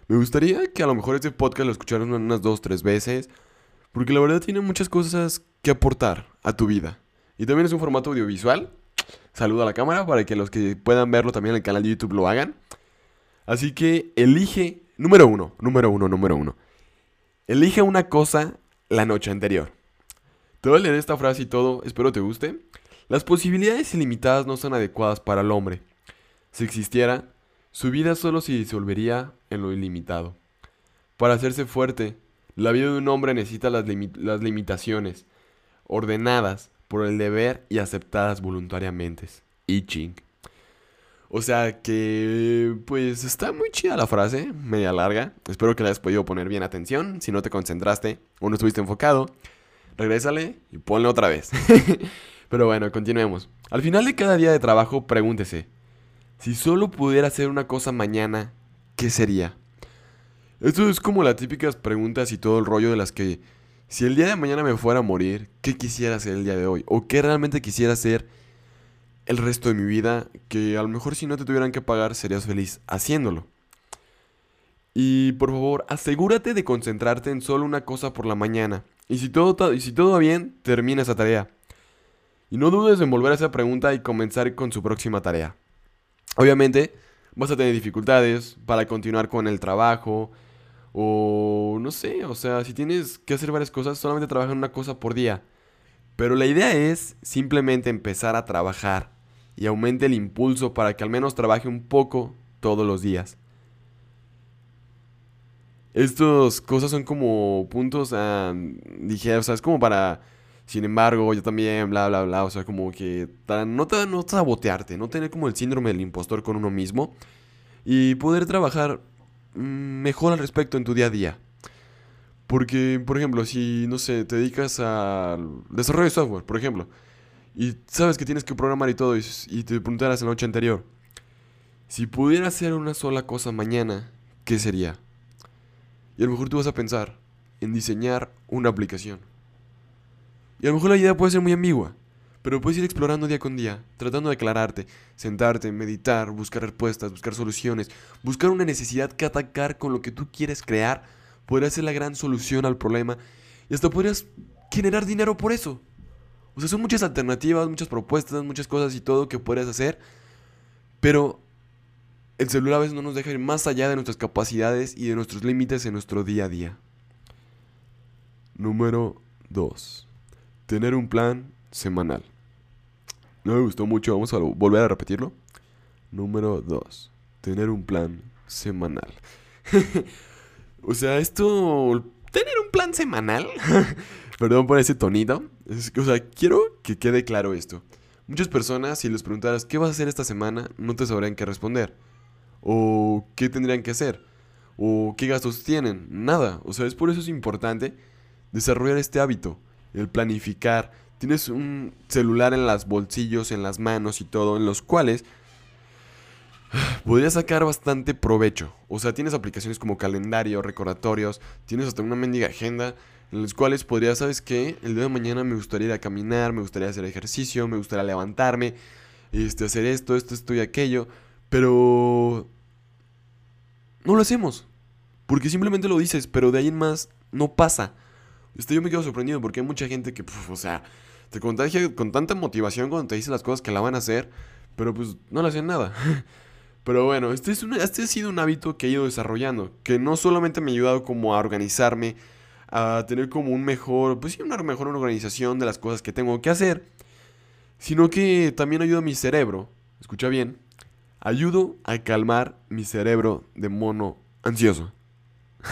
Me 0.07 0.17
gustaría 0.17 0.71
que 0.73 0.81
a 0.81 0.87
lo 0.87 0.95
mejor 0.95 1.15
este 1.15 1.29
podcast 1.29 1.65
lo 1.67 1.71
escucharan 1.71 2.11
unas 2.11 2.41
dos, 2.41 2.61
tres 2.61 2.81
veces, 2.81 3.29
porque 3.91 4.11
la 4.11 4.21
verdad 4.21 4.41
tiene 4.41 4.59
muchas 4.59 4.89
cosas 4.89 5.43
que 5.61 5.69
aportar 5.69 6.27
a 6.41 6.53
tu 6.53 6.65
vida. 6.65 6.99
Y 7.37 7.45
también 7.45 7.67
es 7.67 7.73
un 7.73 7.79
formato 7.79 8.09
audiovisual. 8.09 8.71
Saludo 9.33 9.61
a 9.61 9.65
la 9.65 9.73
cámara 9.73 10.05
para 10.07 10.25
que 10.25 10.35
los 10.35 10.49
que 10.49 10.75
puedan 10.75 11.11
verlo 11.11 11.31
también 11.31 11.53
en 11.53 11.57
el 11.57 11.63
canal 11.63 11.83
de 11.83 11.89
YouTube 11.89 12.13
lo 12.13 12.27
hagan. 12.27 12.55
Así 13.45 13.71
que 13.71 14.13
elige, 14.15 14.81
número 14.97 15.27
uno, 15.27 15.53
número 15.59 15.91
uno, 15.91 16.09
número 16.09 16.35
uno. 16.35 16.55
Elige 17.45 17.83
una 17.83 18.09
cosa 18.09 18.57
la 18.89 19.05
noche 19.05 19.29
anterior. 19.29 19.71
Te 20.61 20.69
voy 20.69 20.79
a 20.79 20.81
leer 20.81 20.95
esta 20.95 21.17
frase 21.17 21.43
y 21.43 21.45
todo, 21.45 21.83
espero 21.83 22.11
te 22.11 22.19
guste. 22.19 22.59
Las 23.07 23.23
posibilidades 23.23 23.93
ilimitadas 23.93 24.47
no 24.47 24.57
son 24.57 24.73
adecuadas 24.73 25.19
para 25.19 25.41
el 25.41 25.51
hombre. 25.51 25.81
Si 26.51 26.63
existiera, 26.63 27.25
su 27.71 27.91
vida 27.91 28.15
solo 28.15 28.41
se 28.41 28.53
disolvería 28.53 29.33
en 29.49 29.61
lo 29.61 29.71
ilimitado. 29.71 30.35
Para 31.17 31.35
hacerse 31.35 31.65
fuerte, 31.65 32.17
la 32.55 32.71
vida 32.71 32.85
de 32.85 32.97
un 32.97 33.07
hombre 33.07 33.33
necesita 33.33 33.69
las, 33.69 33.85
limitaciones, 34.41 35.25
ordenadas 35.85 36.71
por 36.87 37.05
el 37.05 37.17
deber 37.17 37.65
y 37.69 37.77
aceptadas 37.77 38.41
voluntariamente. 38.41 39.27
I 39.67 39.85
Ching. 39.85 40.15
O 41.29 41.41
sea 41.41 41.81
que, 41.81 42.75
pues 42.85 43.23
está 43.23 43.51
muy 43.51 43.69
chida 43.71 43.97
la 43.97 44.07
frase, 44.07 44.51
media 44.53 44.93
larga. 44.93 45.33
Espero 45.47 45.75
que 45.75 45.83
la 45.83 45.89
hayas 45.89 45.99
podido 45.99 46.25
poner 46.25 46.47
bien 46.47 46.63
atención. 46.63 47.21
Si 47.21 47.31
no 47.31 47.41
te 47.41 47.49
concentraste 47.49 48.19
o 48.39 48.49
no 48.49 48.55
estuviste 48.55 48.81
enfocado, 48.81 49.27
regrésale 49.97 50.59
y 50.71 50.77
ponle 50.77 51.07
otra 51.07 51.27
vez. 51.27 51.51
Pero 52.49 52.65
bueno, 52.65 52.91
continuemos. 52.91 53.49
Al 53.69 53.81
final 53.81 54.05
de 54.05 54.15
cada 54.15 54.37
día 54.37 54.51
de 54.51 54.59
trabajo, 54.59 55.07
pregúntese, 55.07 55.67
si 56.39 56.55
solo 56.55 56.91
pudiera 56.91 57.27
hacer 57.27 57.49
una 57.49 57.67
cosa 57.67 57.91
mañana, 57.91 58.53
¿qué 58.95 59.09
sería? 59.09 59.57
Esto 60.61 60.89
es 60.89 60.99
como 60.99 61.23
las 61.23 61.35
típicas 61.35 61.75
preguntas 61.75 62.31
y 62.31 62.37
todo 62.37 62.59
el 62.59 62.65
rollo 62.65 62.89
de 62.89 62.97
las 62.97 63.11
que, 63.11 63.39
si 63.87 64.05
el 64.05 64.15
día 64.15 64.27
de 64.27 64.35
mañana 64.35 64.63
me 64.63 64.77
fuera 64.77 64.99
a 64.99 65.03
morir, 65.03 65.49
¿qué 65.61 65.77
quisiera 65.77 66.15
hacer 66.15 66.33
el 66.33 66.43
día 66.43 66.55
de 66.55 66.67
hoy? 66.67 66.83
¿O 66.87 67.07
qué 67.07 67.21
realmente 67.21 67.61
quisiera 67.61 67.93
hacer 67.93 68.27
el 69.25 69.37
resto 69.37 69.69
de 69.69 69.75
mi 69.75 69.85
vida? 69.85 70.27
Que 70.47 70.77
a 70.77 70.81
lo 70.81 70.87
mejor 70.87 71.15
si 71.15 71.27
no 71.27 71.37
te 71.37 71.45
tuvieran 71.45 71.71
que 71.71 71.81
pagar, 71.81 72.15
serías 72.15 72.45
feliz 72.45 72.79
haciéndolo. 72.87 73.47
Y 74.93 75.33
por 75.33 75.49
favor, 75.51 75.85
asegúrate 75.89 76.53
de 76.53 76.63
concentrarte 76.63 77.29
en 77.29 77.41
solo 77.41 77.65
una 77.65 77.83
cosa 77.83 78.13
por 78.13 78.25
la 78.25 78.35
mañana. 78.35 78.85
Y 79.09 79.17
si 79.17 79.27
todo, 79.29 79.73
y 79.73 79.81
si 79.81 79.91
todo 79.91 80.11
va 80.11 80.19
bien, 80.19 80.55
termina 80.63 81.01
esa 81.01 81.15
tarea. 81.15 81.49
Y 82.55 82.57
no 82.57 82.71
dudes 82.71 83.01
en 83.01 83.11
volver 83.11 83.33
a 83.33 83.35
esa 83.35 83.51
pregunta 83.51 83.93
y 83.93 83.99
comenzar 83.99 84.55
con 84.55 84.71
su 84.71 84.81
próxima 84.81 85.21
tarea. 85.21 85.57
Obviamente, 86.37 86.95
vas 87.35 87.51
a 87.51 87.57
tener 87.57 87.73
dificultades 87.73 88.57
para 88.65 88.87
continuar 88.87 89.27
con 89.27 89.49
el 89.49 89.59
trabajo. 89.59 90.31
O 90.93 91.77
no 91.81 91.91
sé, 91.91 92.23
o 92.23 92.33
sea, 92.33 92.63
si 92.63 92.73
tienes 92.73 93.19
que 93.19 93.33
hacer 93.33 93.51
varias 93.51 93.71
cosas, 93.71 93.97
solamente 93.97 94.27
trabaja 94.27 94.53
en 94.53 94.59
una 94.59 94.71
cosa 94.71 95.01
por 95.01 95.13
día. 95.13 95.43
Pero 96.15 96.35
la 96.35 96.45
idea 96.45 96.73
es 96.73 97.17
simplemente 97.21 97.89
empezar 97.89 98.37
a 98.37 98.45
trabajar 98.45 99.11
y 99.57 99.65
aumente 99.65 100.05
el 100.05 100.13
impulso 100.13 100.73
para 100.73 100.95
que 100.95 101.03
al 101.03 101.09
menos 101.09 101.35
trabaje 101.35 101.67
un 101.67 101.83
poco 101.83 102.35
todos 102.61 102.87
los 102.87 103.01
días. 103.01 103.37
Estas 105.93 106.61
cosas 106.61 106.89
son 106.89 107.03
como 107.03 107.67
puntos, 107.69 108.13
uh, 108.13 108.55
dije, 108.97 109.35
o 109.35 109.43
sea, 109.43 109.55
es 109.55 109.61
como 109.61 109.77
para 109.77 110.21
sin 110.65 110.83
embargo, 110.83 111.33
yo 111.33 111.43
también, 111.43 111.89
bla, 111.89 112.07
bla, 112.07 112.23
bla. 112.23 112.43
O 112.43 112.49
sea, 112.49 112.63
como 112.63 112.91
que 112.91 113.29
no, 113.67 113.87
te, 113.87 114.05
no 114.07 114.23
sabotearte, 114.27 114.97
no 114.97 115.09
tener 115.09 115.29
como 115.29 115.47
el 115.47 115.55
síndrome 115.55 115.91
del 115.91 116.01
impostor 116.01 116.43
con 116.43 116.55
uno 116.55 116.71
mismo 116.71 117.13
y 117.85 118.15
poder 118.15 118.45
trabajar 118.45 118.99
mm, 119.53 119.59
mejor 119.59 120.33
al 120.33 120.39
respecto 120.39 120.77
en 120.77 120.83
tu 120.83 120.93
día 120.93 121.05
a 121.07 121.09
día. 121.09 121.37
Porque, 122.47 123.01
por 123.03 123.17
ejemplo, 123.17 123.45
si, 123.45 123.85
no 123.87 123.97
sé, 123.99 124.25
te 124.25 124.35
dedicas 124.35 124.79
al 124.79 125.63
desarrollo 125.69 126.05
de 126.05 126.09
software, 126.11 126.43
por 126.43 126.57
ejemplo, 126.57 126.87
y 127.55 127.75
sabes 127.87 128.17
que 128.17 128.25
tienes 128.25 128.43
que 128.43 128.55
programar 128.55 128.89
y 128.89 128.95
todo, 128.95 129.15
y, 129.17 129.21
te 129.63 129.79
preguntaras 129.79 130.21
la 130.21 130.27
noche 130.27 130.45
anterior, 130.45 130.83
si 131.87 132.07
pudiera 132.07 132.47
hacer 132.47 132.73
una 132.73 132.93
sola 132.93 133.25
cosa 133.25 133.51
mañana, 133.51 134.11
¿qué 134.43 134.59
sería? 134.59 134.99
Y 136.17 136.23
a 136.23 136.25
lo 136.25 136.31
mejor 136.31 136.49
tú 136.49 136.57
vas 136.57 136.67
a 136.67 136.73
pensar 136.73 137.17
en 137.61 137.73
diseñar 137.73 138.31
una 138.47 138.69
aplicación. 138.69 139.19
Y 140.59 140.67
a 140.67 140.69
lo 140.69 140.75
mejor 140.75 140.91
la 140.91 140.97
idea 140.97 141.17
puede 141.17 141.31
ser 141.31 141.41
muy 141.41 141.51
ambigua, 141.51 141.95
pero 142.41 142.61
puedes 142.61 142.77
ir 142.77 142.85
explorando 142.85 143.27
día 143.27 143.39
con 143.39 143.57
día, 143.57 143.83
tratando 143.97 144.29
de 144.29 144.35
aclararte, 144.35 144.87
sentarte, 145.15 145.71
meditar, 145.71 146.31
buscar 146.31 146.61
respuestas, 146.61 147.11
buscar 147.11 147.33
soluciones, 147.33 147.89
buscar 148.23 148.49
una 148.49 148.65
necesidad 148.65 149.11
que 149.11 149.25
atacar 149.25 149.77
con 149.77 149.91
lo 149.91 150.01
que 150.01 150.11
tú 150.11 150.27
quieres 150.31 150.61
crear, 150.61 151.03
podría 151.45 151.69
ser 151.69 151.83
la 151.83 151.91
gran 151.91 152.15
solución 152.15 152.65
al 152.65 152.77
problema 152.77 153.17
y 153.69 153.73
hasta 153.73 153.89
podrías 153.89 154.25
generar 154.71 155.05
dinero 155.05 155.37
por 155.37 155.51
eso. 155.51 155.81
O 156.55 156.61
sea, 156.61 156.69
son 156.69 156.81
muchas 156.81 157.03
alternativas, 157.03 157.67
muchas 157.67 157.87
propuestas, 157.87 158.43
muchas 158.43 158.67
cosas 158.67 158.95
y 158.95 159.01
todo 159.01 159.27
que 159.27 159.39
puedes 159.39 159.67
hacer, 159.67 159.99
pero 161.01 161.41
el 162.37 162.49
celular 162.49 162.75
a 162.75 162.79
veces 162.79 162.93
no 162.93 163.01
nos 163.01 163.15
deja 163.15 163.31
ir 163.31 163.39
más 163.39 163.67
allá 163.67 163.89
de 163.89 163.95
nuestras 163.95 164.17
capacidades 164.17 164.95
y 164.97 165.07
de 165.07 165.15
nuestros 165.15 165.43
límites 165.43 165.85
en 165.85 165.93
nuestro 165.93 166.23
día 166.23 166.45
a 166.45 166.49
día. 166.49 166.77
Número 168.57 169.21
2. 169.49 170.04
Tener 170.65 170.95
un 170.95 171.07
plan 171.07 171.51
semanal. 171.71 172.23
No 173.43 173.53
me 173.53 173.61
gustó 173.61 173.85
mucho, 173.85 174.13
vamos 174.13 174.33
a 174.33 174.37
volver 174.37 174.81
a 174.81 174.87
repetirlo. 174.87 175.31
Número 176.11 176.61
2. 176.61 177.11
Tener 177.41 177.69
un 177.69 177.83
plan 177.83 178.21
semanal. 178.47 179.13
o 180.81 180.93
sea, 180.93 181.19
esto... 181.19 182.03
Tener 182.31 182.53
un 182.63 182.71
plan 182.71 182.93
semanal. 182.93 183.47
Perdón 184.39 184.67
por 184.67 184.79
ese 184.79 184.95
tonito. 184.95 185.43
o 185.67 186.03
sea, 186.03 186.19
quiero 186.29 186.59
que 186.81 186.97
quede 186.97 187.23
claro 187.23 187.53
esto. 187.53 187.83
Muchas 188.27 188.47
personas, 188.47 188.99
si 188.99 189.09
les 189.09 189.21
preguntaras 189.21 189.65
qué 189.65 189.77
vas 189.77 189.89
a 189.89 189.91
hacer 189.91 190.07
esta 190.07 190.23
semana, 190.23 190.69
no 190.77 190.95
te 190.95 191.05
sabrían 191.05 191.35
qué 191.35 191.45
responder. 191.45 191.95
O 192.61 193.27
qué 193.35 193.49
tendrían 193.49 193.83
que 193.83 193.91
hacer. 193.91 194.25
O 194.77 195.15
qué 195.17 195.27
gastos 195.27 195.63
tienen. 195.63 196.07
Nada. 196.09 196.59
O 196.65 196.73
sea, 196.73 196.87
es 196.87 196.95
por 196.95 197.11
eso 197.11 197.19
es 197.19 197.27
importante 197.27 197.95
desarrollar 198.51 198.97
este 198.97 199.19
hábito. 199.19 199.59
El 199.95 200.09
planificar. 200.09 200.91
Tienes 201.17 201.49
un 201.49 201.93
celular 202.07 202.53
en 202.53 202.67
los 202.67 202.87
bolsillos, 202.87 203.51
en 203.51 203.63
las 203.63 203.79
manos 203.79 204.21
y 204.21 204.25
todo, 204.25 204.57
en 204.57 204.65
los 204.65 204.81
cuales 204.81 205.23
podrías 207.05 207.33
sacar 207.33 207.63
bastante 207.63 208.13
provecho. 208.13 208.73
O 208.87 208.99
sea, 208.99 209.13
tienes 209.13 209.33
aplicaciones 209.33 209.79
como 209.79 209.97
calendario, 209.97 210.61
recordatorios, 210.61 211.41
tienes 211.65 211.87
hasta 211.87 212.01
una 212.01 212.15
mendiga 212.15 212.47
agenda 212.47 212.95
en 213.31 213.41
las 213.41 213.53
cuales 213.53 213.83
podría, 213.83 214.15
¿sabes 214.15 214.41
qué? 214.41 214.77
El 214.81 214.93
día 214.93 215.03
de 215.03 215.09
mañana 215.09 215.43
me 215.43 215.55
gustaría 215.55 215.87
ir 215.87 215.93
a 215.93 215.99
caminar, 215.99 216.53
me 216.53 216.61
gustaría 216.61 216.89
hacer 216.89 217.05
ejercicio, 217.05 217.67
me 217.67 217.77
gustaría 217.77 218.03
levantarme, 218.03 218.75
este, 219.31 219.65
hacer 219.65 219.85
esto, 219.85 220.15
esto, 220.15 220.33
esto 220.33 220.53
y 220.53 220.59
aquello, 220.59 221.07
pero 221.49 222.47
no 224.03 224.15
lo 224.15 224.21
hacemos. 224.21 224.67
Porque 225.25 225.49
simplemente 225.49 225.87
lo 225.87 225.97
dices, 225.97 226.27
pero 226.27 226.51
de 226.51 226.59
ahí 226.59 226.67
en 226.67 226.77
más 226.77 227.09
no 227.31 227.55
pasa. 227.55 227.93
Este, 228.57 228.73
yo 228.75 228.81
me 228.81 228.89
quedo 228.89 229.03
sorprendido 229.03 229.41
porque 229.41 229.59
hay 229.59 229.65
mucha 229.65 229.87
gente 229.87 230.13
que, 230.13 230.23
o 230.49 230.55
sea, 230.55 230.83
te 231.29 231.39
contagia 231.39 231.93
con 231.95 232.11
tanta 232.11 232.35
motivación 232.35 232.89
cuando 232.89 233.07
te 233.07 233.15
dice 233.15 233.31
las 233.31 233.43
cosas 233.43 233.61
que 233.61 233.71
la 233.71 233.81
van 233.81 233.95
a 233.95 233.99
hacer, 233.99 234.29
pero 234.75 234.93
pues 234.93 235.17
no 235.29 235.41
le 235.41 235.49
hacen 235.49 235.65
nada. 235.67 235.93
Pero 236.85 237.03
bueno, 237.03 237.33
este, 237.33 237.51
es 237.51 237.63
este 237.63 238.03
ha 238.03 238.07
sido 238.07 238.29
un 238.29 238.37
hábito 238.37 238.77
que 238.77 238.85
he 238.85 238.91
ido 238.91 239.05
desarrollando, 239.05 239.71
que 239.81 239.97
no 239.97 240.15
solamente 240.17 240.61
me 240.61 240.69
ha 240.69 240.73
ayudado 240.75 241.03
como 241.03 241.33
a 241.33 241.39
organizarme, 241.39 242.15
a 242.67 243.05
tener 243.07 243.27
como 243.27 243.51
un 243.53 243.63
mejor, 243.65 244.19
pues 244.19 244.33
sí, 244.33 244.43
una 244.43 244.55
mejor 244.57 244.89
organización 244.89 245.57
de 245.57 245.65
las 245.65 245.79
cosas 245.79 246.03
que 246.03 246.13
tengo 246.13 246.39
que 246.43 246.51
hacer, 246.51 246.87
sino 247.79 248.11
que 248.11 248.53
también 248.55 248.83
ayuda 248.83 248.99
a 248.99 249.01
mi 249.01 249.15
cerebro, 249.15 249.71
escucha 249.99 250.27
bien, 250.27 250.59
ayudo 251.19 251.75
a 251.85 251.97
calmar 251.97 252.59
mi 252.69 252.85
cerebro 252.85 253.49
de 253.55 253.69
mono 253.69 254.17
ansioso. 254.43 254.93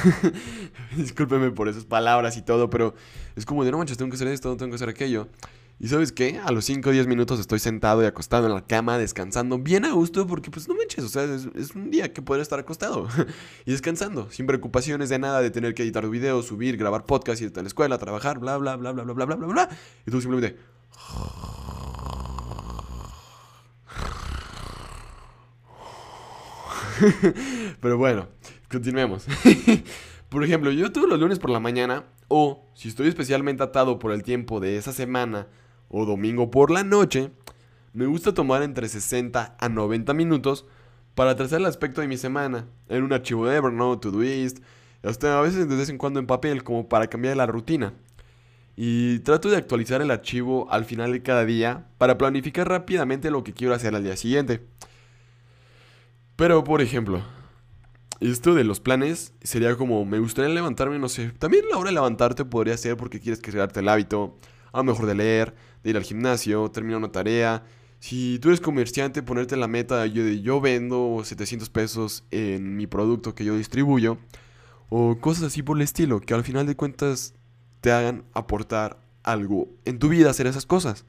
Discúlpeme 0.98 1.52
por 1.52 1.68
esas 1.68 1.86
palabras 1.86 2.38
y 2.38 2.42
todo, 2.42 2.70
pero 2.70 2.94
es 3.36 3.46
como 3.46 3.64
de 3.64 3.72
no 3.72 3.78
manches, 3.78 3.98
tengo 3.98 4.10
que 4.10 4.16
hacer 4.16 4.28
esto, 4.28 4.56
tengo 4.58 4.72
que 4.72 4.76
hacer 4.76 4.90
aquello. 4.90 5.28
Y 5.80 5.88
sabes 5.88 6.12
qué? 6.12 6.40
A 6.40 6.52
los 6.52 6.66
5 6.66 6.90
o 6.90 6.94
10 6.94 7.08
minutos 7.08 7.40
estoy 7.40 7.60
sentado 7.60 8.04
y 8.04 8.06
acostado 8.06 8.48
en 8.48 8.54
la 8.54 8.66
cama, 8.66 8.98
descansando 8.98 9.58
bien 9.58 9.86
a 9.86 9.92
gusto, 9.92 10.28
porque 10.28 10.52
pues 10.52 10.68
no 10.68 10.76
manches, 10.76 11.04
o 11.04 11.10
sea, 11.10 11.24
es, 11.24 11.76
un 11.76 11.90
día 11.90 12.14
que 12.14 12.22
podría 12.22 12.44
estar 12.44 12.60
acostado 12.60 13.08
y 13.66 13.72
descansando, 13.72 14.30
sin 14.32 14.46
preocupaciones 14.46 15.10
de 15.10 15.20
nada, 15.20 15.42
de 15.42 15.52
tener 15.52 15.74
que 15.74 15.84
editar 15.84 16.08
videos, 16.08 16.46
subir, 16.46 16.78
grabar 16.78 17.06
podcast, 17.06 17.42
ir 17.42 17.52
a 17.56 17.62
la 17.62 17.68
escuela, 17.68 17.98
trabajar, 17.98 18.40
bla, 18.40 18.58
bla, 18.58 18.76
bla, 18.76 18.92
bla, 18.92 19.04
bla, 19.04 19.14
bla, 19.14 19.26
bla, 19.26 19.36
bla, 19.36 19.48
bla. 19.48 19.70
Y 20.06 20.12
tú 20.12 20.22
simplemente... 20.22 20.58
Pero 27.82 27.98
bueno, 27.98 28.30
continuemos. 28.74 29.26
por 30.30 30.44
ejemplo, 30.44 30.72
yo 30.72 30.92
todos 30.92 31.08
los 31.08 31.20
lunes 31.20 31.40
por 31.40 31.50
la 31.50 31.60
mañana, 31.60 32.04
o 32.28 32.66
si 32.74 32.90
estoy 32.90 33.08
especialmente 33.08 33.64
atado 33.64 34.00
por 34.00 34.12
el 34.12 34.24
tiempo 34.24 34.60
de 34.60 34.78
esa 34.78 34.92
semana, 34.92 35.48
o 35.90 36.06
domingo 36.06 36.52
por 36.52 36.72
la 36.72 36.84
noche, 36.84 37.32
me 37.94 38.08
gusta 38.08 38.34
tomar 38.34 38.64
entre 38.64 38.90
60 38.90 39.56
a 39.60 39.70
90 39.70 40.14
minutos 40.14 40.66
para 41.16 41.36
trazar 41.36 41.60
el 41.60 41.68
aspecto 41.68 42.02
de 42.02 42.08
mi 42.08 42.18
semana 42.18 42.66
en 42.90 43.04
un 43.04 43.14
archivo 43.14 43.46
de 43.46 43.56
Evernote, 43.56 44.10
Todoist, 44.10 44.60
hasta 45.04 45.38
a 45.38 45.42
veces 45.42 45.70
de 45.70 45.76
vez 45.76 45.90
en 45.90 45.98
cuando 45.98 46.20
en 46.20 46.26
papel 46.26 46.64
como 46.64 46.90
para 46.90 47.08
cambiar 47.08 47.38
la 47.38 47.46
rutina. 47.46 47.94
Y 48.76 49.20
trato 49.20 49.52
de 49.52 49.58
actualizar 49.58 50.02
el 50.02 50.10
archivo 50.10 50.68
al 50.72 50.86
final 50.86 51.12
de 51.12 51.22
cada 51.22 51.46
día 51.46 51.86
para 52.00 52.18
planificar 52.18 52.68
rápidamente 52.68 53.30
lo 53.30 53.44
que 53.44 53.54
quiero 53.54 53.76
hacer 53.76 53.94
al 53.94 54.04
día 54.04 54.18
siguiente. 54.18 54.62
Pero, 56.36 56.64
por 56.64 56.82
ejemplo, 56.82 57.22
esto 58.20 58.54
de 58.54 58.64
los 58.64 58.80
planes 58.80 59.34
sería 59.42 59.76
como, 59.76 60.06
me 60.06 60.20
gustaría 60.20 60.54
levantarme, 60.54 61.00
no 61.00 61.10
sé, 61.10 61.32
también 61.40 61.66
la 61.70 61.78
hora 61.78 61.90
de 61.90 61.96
levantarte 61.96 62.46
podría 62.46 62.78
ser 62.78 62.98
porque 62.98 63.20
quieres 63.20 63.42
crearte 63.42 63.82
el 63.82 63.90
hábito, 63.90 64.38
a 64.72 64.78
lo 64.80 64.84
mejor 64.86 65.06
de 65.06 65.16
leer, 65.16 65.56
de 65.84 65.90
ir 65.90 65.98
al 65.98 66.04
gimnasio, 66.04 66.70
terminar 66.72 66.98
una 66.98 67.12
tarea. 67.12 67.64
Si 68.00 68.40
tú 68.40 68.50
eres 68.50 68.60
comerciante, 68.60 69.24
ponerte 69.24 69.56
la 69.56 69.68
meta 69.68 70.06
yo 70.08 70.24
de 70.24 70.42
yo 70.42 70.60
vendo 70.60 71.22
700 71.24 71.70
pesos 71.70 72.26
en 72.32 72.76
mi 72.76 72.88
producto 72.88 73.36
que 73.36 73.46
yo 73.46 73.56
distribuyo, 73.56 74.18
o 74.90 75.20
cosas 75.20 75.46
así 75.46 75.64
por 75.64 75.78
el 75.78 75.84
estilo, 75.84 76.20
que 76.20 76.34
al 76.34 76.44
final 76.44 76.66
de 76.66 76.76
cuentas 76.76 77.34
te 77.82 77.92
hagan 77.92 78.26
aportar 78.34 79.00
algo 79.24 79.70
en 79.86 80.00
tu 80.00 80.10
vida 80.10 80.30
hacer 80.30 80.48
esas 80.48 80.66
cosas. 80.66 81.06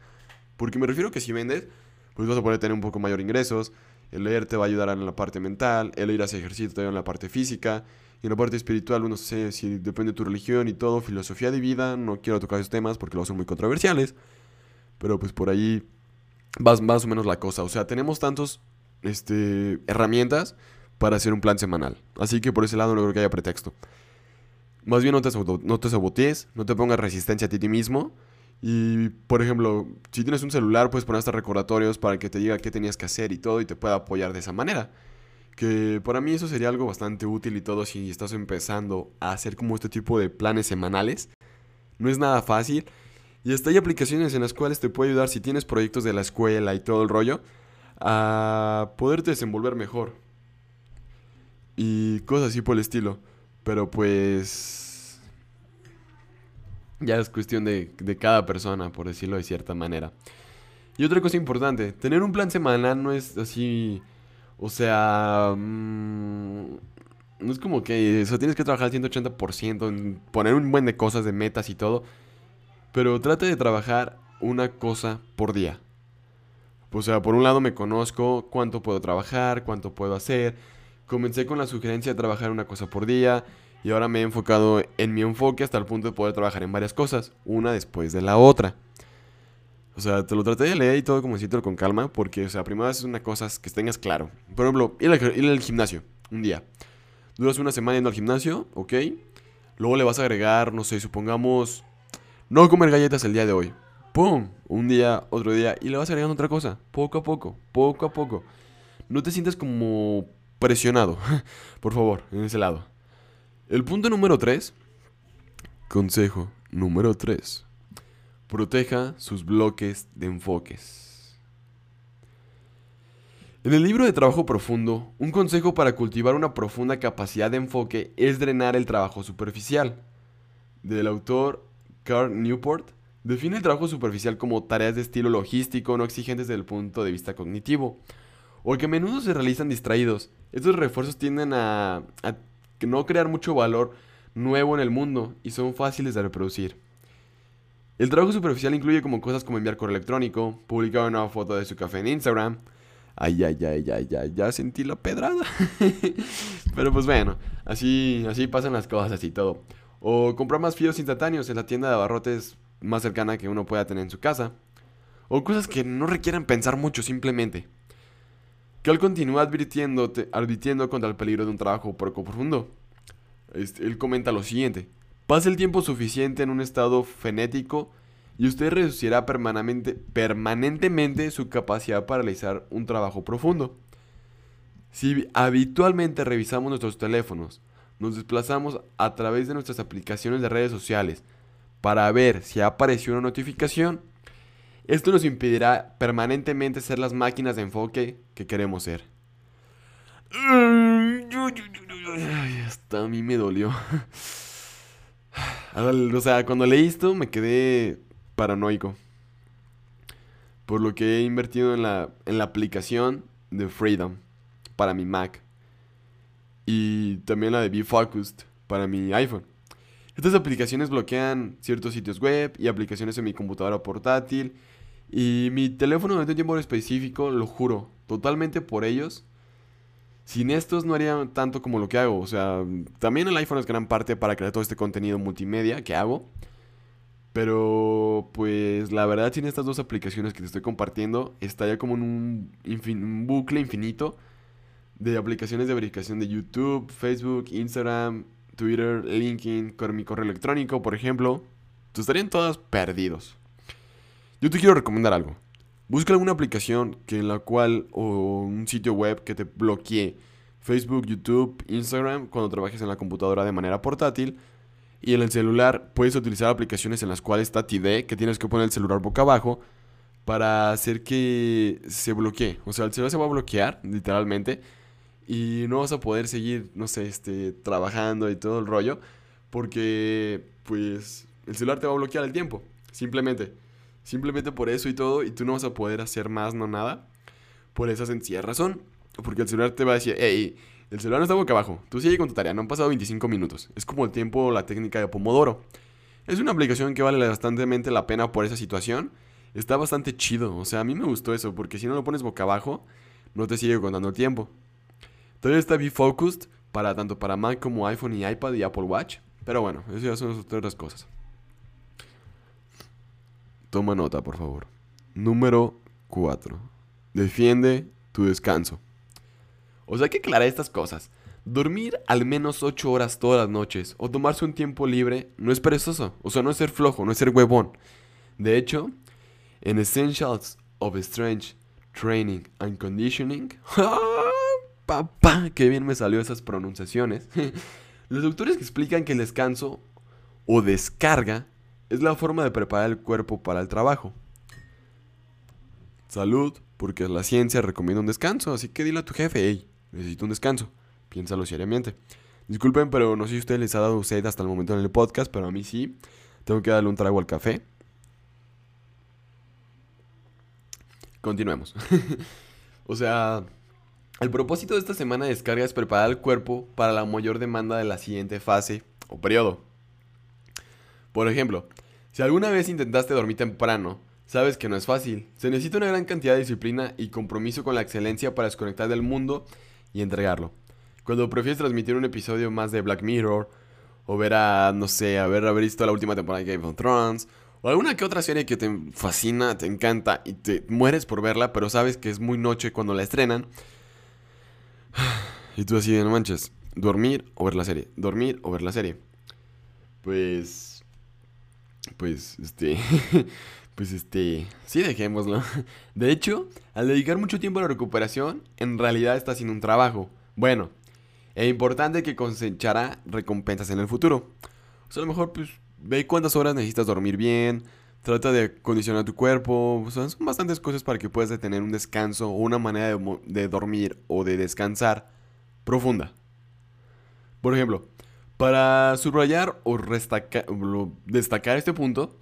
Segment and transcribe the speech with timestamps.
[0.57, 1.67] Porque me refiero que si vendes,
[2.15, 3.73] pues vas a poder tener un poco mayor ingresos,
[4.15, 6.69] el leer te va a ayudar en la parte mental, el ir a hacer ejercicio
[6.69, 7.85] te va a ayudar en la parte física,
[8.23, 11.51] y en la parte espiritual, no sé si depende de tu religión y todo, filosofía
[11.51, 14.15] de vida, no quiero tocar esos temas porque los son muy controversiales,
[14.99, 15.83] pero pues por ahí
[16.65, 17.65] va más o menos la cosa.
[17.65, 18.61] O sea, tenemos tantos
[19.03, 20.57] este, herramientas
[20.99, 21.99] para hacer un plan semanal.
[22.19, 23.75] Así que por ese lado no creo que haya pretexto.
[24.85, 25.31] Más bien no te,
[25.63, 28.13] no te sabotees, no te pongas resistencia a ti mismo.
[28.67, 32.57] Y, por ejemplo, si tienes un celular, puedes poner hasta recordatorios para que te diga
[32.57, 34.91] qué tenías que hacer y todo y te pueda apoyar de esa manera.
[35.55, 39.55] Que para mí eso sería algo bastante útil y todo si estás empezando a hacer
[39.55, 41.29] como este tipo de planes semanales.
[41.99, 42.87] No es nada fácil.
[43.43, 46.23] Y hasta hay aplicaciones en las cuales te puede ayudar si tienes proyectos de la
[46.23, 47.43] escuela y todo el rollo
[48.01, 50.15] a poderte desenvolver mejor.
[51.77, 53.19] Y cosas así por el estilo.
[53.63, 54.94] Pero pues
[57.07, 57.91] ya es cuestión de,
[58.21, 60.13] cada persona, por decirlo de cierta manera.
[60.97, 64.03] Y otra cosa importante, tener un plan semanal no es así,
[64.59, 66.77] o sea, mm,
[67.41, 70.97] no es como que, o tienes que trabajar al 180%, en poner un buen de
[70.97, 72.05] cosas, de metas y todo,
[72.93, 75.81] pero trate de trabajar una cosa por día.
[76.93, 80.55] O sea, por un lado me conozco cuánto puedo trabajar, cuánto puedo hacer.
[81.07, 83.45] Comencé con la sugerencia de trabajar una cosa por día
[83.85, 86.73] y ahora me he enfocado en mi enfoque hasta el punto de poder trabajar en
[86.73, 88.75] varias cosas, una después de la otra.
[89.95, 92.49] O sea, te lo traté de leer y todo como decirlo con calma, porque, o
[92.49, 94.31] sea, primero es una cosa que tengas claro.
[94.57, 96.65] Por ejemplo, ir al, ir al gimnasio un día.
[97.37, 98.95] Duras una semana yendo al gimnasio, ok.
[99.77, 101.85] Luego le vas a agregar, no sé, supongamos,
[102.49, 103.75] no comer galletas el día de hoy.
[104.15, 104.49] ¡Pum!
[104.67, 108.13] Un día, otro día, y le vas agregando otra cosa, poco a poco, poco a
[108.13, 108.45] poco.
[109.11, 110.25] No te sientas como
[110.59, 111.19] presionado,
[111.81, 112.94] por favor, en ese lado.
[113.75, 114.73] El punto número 3.
[115.89, 117.67] Consejo número 3.
[118.47, 121.37] Proteja sus bloques de enfoques.
[123.65, 128.13] En el libro de Trabajo Profundo, un consejo para cultivar una profunda capacidad de enfoque
[128.17, 130.05] es drenar el trabajo superficial,
[130.85, 131.67] del autor
[132.05, 132.93] Carl Newport,
[133.25, 137.11] Define el trabajo superficial como tareas de estilo logístico no exigentes desde el punto de
[137.11, 137.99] vista cognitivo,
[138.63, 140.31] o que a menudo se realizan distraídos.
[140.53, 142.37] Estos refuerzos tienden a, a
[142.81, 143.93] no crear mucho valor
[144.35, 146.77] nuevo en el mundo y son fáciles de reproducir.
[147.97, 151.77] El trabajo superficial incluye como cosas como enviar correo electrónico, publicar una foto de su
[151.77, 152.59] café en Instagram.
[153.15, 155.45] Ay, ay, ay, ay, ay, ya sentí la pedrada.
[156.75, 159.63] Pero pues bueno, así, así pasan las cosas y todo.
[160.01, 163.87] O comprar más fideos instantáneos en la tienda de abarrotes más cercana que uno pueda
[163.87, 164.53] tener en su casa.
[165.29, 167.69] O cosas que no requieran pensar mucho simplemente.
[168.85, 172.69] Que él continúa advirtiendo contra el peligro de un trabajo poco profundo.
[173.55, 174.91] Este, él comenta lo siguiente.
[175.27, 177.91] Pase el tiempo suficiente en un estado frenético
[178.37, 183.75] y usted reducirá permanentemente su capacidad para realizar un trabajo profundo.
[184.91, 187.63] Si habitualmente revisamos nuestros teléfonos,
[187.99, 191.23] nos desplazamos a través de nuestras aplicaciones de redes sociales
[191.81, 194.03] para ver si ha aparecido una notificación,
[194.87, 199.05] esto nos impedirá permanentemente ser las máquinas de enfoque que queremos ser.
[202.67, 203.73] hasta a mí me dolió.
[205.77, 207.99] O sea, cuando leí esto me quedé
[208.37, 208.95] paranoico.
[210.65, 214.19] Por lo que he invertido en la, en la aplicación de Freedom
[214.77, 215.43] para mi Mac.
[216.67, 219.45] Y también la de Be Focused para mi iPhone.
[220.17, 224.55] Estas aplicaciones bloquean ciertos sitios web y aplicaciones en mi computadora portátil.
[225.11, 229.25] Y mi teléfono durante un tiempo específico, lo juro, totalmente por ellos,
[230.25, 232.19] sin estos no haría tanto como lo que hago.
[232.19, 232.65] O sea,
[232.99, 236.29] también el iPhone es gran parte para crear todo este contenido multimedia que hago.
[237.35, 242.03] Pero pues la verdad sin estas dos aplicaciones que te estoy compartiendo, estaría como en
[242.03, 244.17] un, bucle infinito
[245.01, 250.95] de aplicaciones de verificación de YouTube, Facebook, Instagram, Twitter, LinkedIn, con mi correo electrónico, por
[250.95, 251.43] ejemplo.
[251.99, 253.37] estarían todas perdidos.
[254.45, 255.37] Yo te quiero recomendar algo.
[255.89, 260.19] Busca alguna aplicación que en la cual o un sitio web que te bloquee
[260.61, 264.39] Facebook, YouTube, Instagram cuando trabajes en la computadora de manera portátil.
[265.01, 268.47] Y en el celular puedes utilizar aplicaciones en las cuales está TD, que tienes que
[268.47, 269.61] poner el celular boca abajo
[270.27, 272.61] para hacer que se bloquee.
[272.67, 274.61] O sea, el celular se va a bloquear, literalmente,
[275.27, 279.01] y no vas a poder seguir, no sé, este, trabajando y todo el rollo,
[279.49, 283.64] porque, pues, el celular te va a bloquear el tiempo, simplemente.
[284.05, 287.09] Simplemente por eso y todo, y tú no vas a poder hacer más, no nada.
[287.73, 288.83] Por esa sencilla razón.
[289.23, 290.57] Porque el celular te va a decir, hey,
[290.91, 291.83] el celular no está boca abajo.
[291.89, 293.71] Tú sigue con tu tarea, no han pasado 25 minutos.
[293.75, 295.63] Es como el tiempo, la técnica de Pomodoro.
[296.27, 299.11] Es una aplicación que vale bastante la pena por esa situación.
[299.55, 300.57] Está bastante chido.
[300.57, 302.85] O sea, a mí me gustó eso, porque si no lo pones boca abajo,
[303.35, 304.49] no te sigue contando el tiempo.
[305.41, 309.19] Todavía está Focused para tanto para Mac como iPhone y iPad y Apple Watch.
[309.45, 311.07] Pero bueno, eso ya son otras cosas.
[313.75, 314.69] Toma nota, por favor.
[315.15, 315.75] Número
[316.07, 316.61] 4.
[317.13, 318.79] Defiende tu descanso.
[319.85, 321.11] O sea, hay que aclarar estas cosas.
[321.45, 325.59] Dormir al menos 8 horas todas las noches o tomarse un tiempo libre no es
[325.59, 326.15] perezoso.
[326.23, 327.77] O sea, no es ser flojo, no es ser huevón.
[328.39, 328.93] De hecho,
[329.61, 331.57] en Essentials of Strange
[332.01, 333.59] Training and Conditioning,
[334.87, 337.29] papá, qué bien me salió esas pronunciaciones.
[338.09, 339.81] Los doctores explican que el descanso
[340.47, 341.49] o descarga
[341.91, 344.13] es la forma de preparar el cuerpo para el trabajo.
[346.09, 350.25] Salud, porque la ciencia recomienda un descanso, así que dile a tu jefe, hey, necesito
[350.25, 350.71] un descanso.
[351.09, 351.97] Piénsalo seriamente.
[352.49, 354.81] Disculpen, pero no sé si a ustedes les ha dado sed hasta el momento en
[354.81, 355.97] el podcast, pero a mí sí.
[356.45, 357.63] Tengo que darle un trago al café.
[361.21, 361.75] Continuemos.
[362.87, 363.45] o sea,
[364.21, 367.79] el propósito de esta semana de descarga es preparar el cuerpo para la mayor demanda
[367.79, 369.64] de la siguiente fase o periodo.
[371.15, 371.69] Por ejemplo,
[372.11, 375.29] si alguna vez intentaste dormir temprano, sabes que no es fácil.
[375.37, 379.03] Se necesita una gran cantidad de disciplina y compromiso con la excelencia para desconectar del
[379.03, 379.47] mundo
[379.93, 380.51] y entregarlo.
[381.05, 383.49] Cuando prefieres transmitir un episodio más de Black Mirror,
[384.07, 387.29] o ver a, no sé, haber, visto la última temporada de Game of Thrones,
[387.63, 391.53] o alguna que otra serie que te fascina, te encanta y te mueres por verla,
[391.53, 393.47] pero sabes que es muy noche cuando la estrenan.
[395.57, 398.97] Y tú así no manches, dormir o ver la serie, dormir o ver la serie.
[400.03, 400.74] Pues
[401.97, 402.79] pues, este,
[403.75, 405.43] pues, este, sí, dejémoslo.
[405.95, 410.11] De hecho, al dedicar mucho tiempo a la recuperación, en realidad está haciendo un trabajo.
[410.37, 410.71] Bueno,
[411.35, 414.31] es importante que cosechará recompensas en el futuro.
[414.89, 417.65] O sea, a lo mejor, pues, ve cuántas horas necesitas dormir bien,
[418.03, 419.83] trata de condicionar tu cuerpo.
[419.85, 423.19] O sea, son bastantes cosas para que puedas tener un descanso o una manera de,
[423.27, 425.11] de dormir o de descansar
[425.65, 426.13] profunda.
[427.41, 427.89] Por ejemplo,
[428.37, 429.79] para subrayar o
[431.07, 432.17] destacar este punto,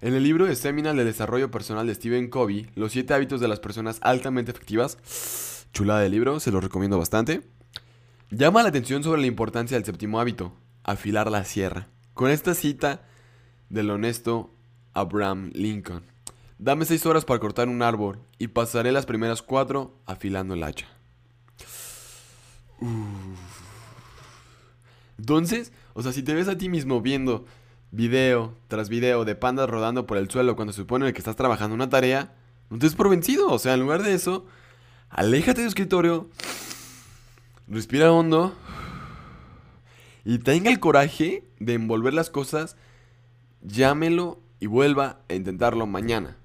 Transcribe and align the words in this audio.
En 0.00 0.12
el 0.12 0.22
libro 0.22 0.44
de 0.44 0.54
Seminal 0.54 0.96
de 0.96 1.04
Desarrollo 1.04 1.50
Personal 1.50 1.86
de 1.86 1.94
Stephen 1.94 2.28
Covey, 2.28 2.68
Los 2.74 2.92
siete 2.92 3.14
hábitos 3.14 3.40
de 3.40 3.48
las 3.48 3.60
personas 3.60 3.98
altamente 4.02 4.50
efectivas, 4.50 5.66
chulada 5.72 6.00
de 6.00 6.10
libro, 6.10 6.40
se 6.40 6.50
lo 6.50 6.60
recomiendo 6.60 6.98
bastante, 6.98 7.42
llama 8.30 8.62
la 8.62 8.68
atención 8.68 9.02
sobre 9.02 9.22
la 9.22 9.26
importancia 9.26 9.76
del 9.76 9.86
séptimo 9.86 10.20
hábito, 10.20 10.52
afilar 10.82 11.30
la 11.30 11.44
sierra. 11.44 11.88
Con 12.12 12.30
esta 12.30 12.54
cita 12.54 13.02
del 13.70 13.90
honesto 13.90 14.50
Abraham 14.92 15.50
Lincoln. 15.54 16.04
Dame 16.58 16.84
seis 16.84 17.04
horas 17.06 17.24
para 17.24 17.40
cortar 17.40 17.68
un 17.68 17.82
árbol 17.82 18.20
y 18.38 18.48
pasaré 18.48 18.92
las 18.92 19.06
primeras 19.06 19.42
cuatro 19.42 19.98
afilando 20.06 20.54
el 20.54 20.62
hacha. 20.62 20.86
Entonces, 25.18 25.72
o 25.94 26.02
sea, 26.02 26.12
si 26.12 26.22
te 26.22 26.34
ves 26.34 26.48
a 26.48 26.58
ti 26.58 26.68
mismo 26.68 27.00
viendo 27.00 27.44
video 27.90 28.54
tras 28.68 28.88
video 28.88 29.24
de 29.24 29.36
pandas 29.36 29.70
rodando 29.70 30.06
por 30.06 30.18
el 30.18 30.28
suelo 30.28 30.56
cuando 30.56 30.72
se 30.72 30.80
supone 30.80 31.12
que 31.12 31.18
estás 31.18 31.36
trabajando 31.36 31.74
una 31.74 31.88
tarea, 31.88 32.34
no 32.70 32.78
te 32.78 32.86
des 32.86 32.94
por 32.94 33.08
vencido. 33.08 33.48
O 33.50 33.58
sea, 33.58 33.74
en 33.74 33.80
lugar 33.80 34.02
de 34.02 34.14
eso, 34.14 34.46
aléjate 35.10 35.60
de 35.60 35.66
tu 35.66 35.68
escritorio, 35.68 36.28
respira 37.68 38.12
hondo 38.12 38.54
y 40.24 40.38
tenga 40.38 40.70
el 40.70 40.80
coraje 40.80 41.44
de 41.60 41.74
envolver 41.74 42.14
las 42.14 42.30
cosas, 42.30 42.76
llámelo 43.62 44.40
y 44.58 44.66
vuelva 44.66 45.20
a 45.28 45.34
intentarlo 45.34 45.86
mañana. 45.86 46.36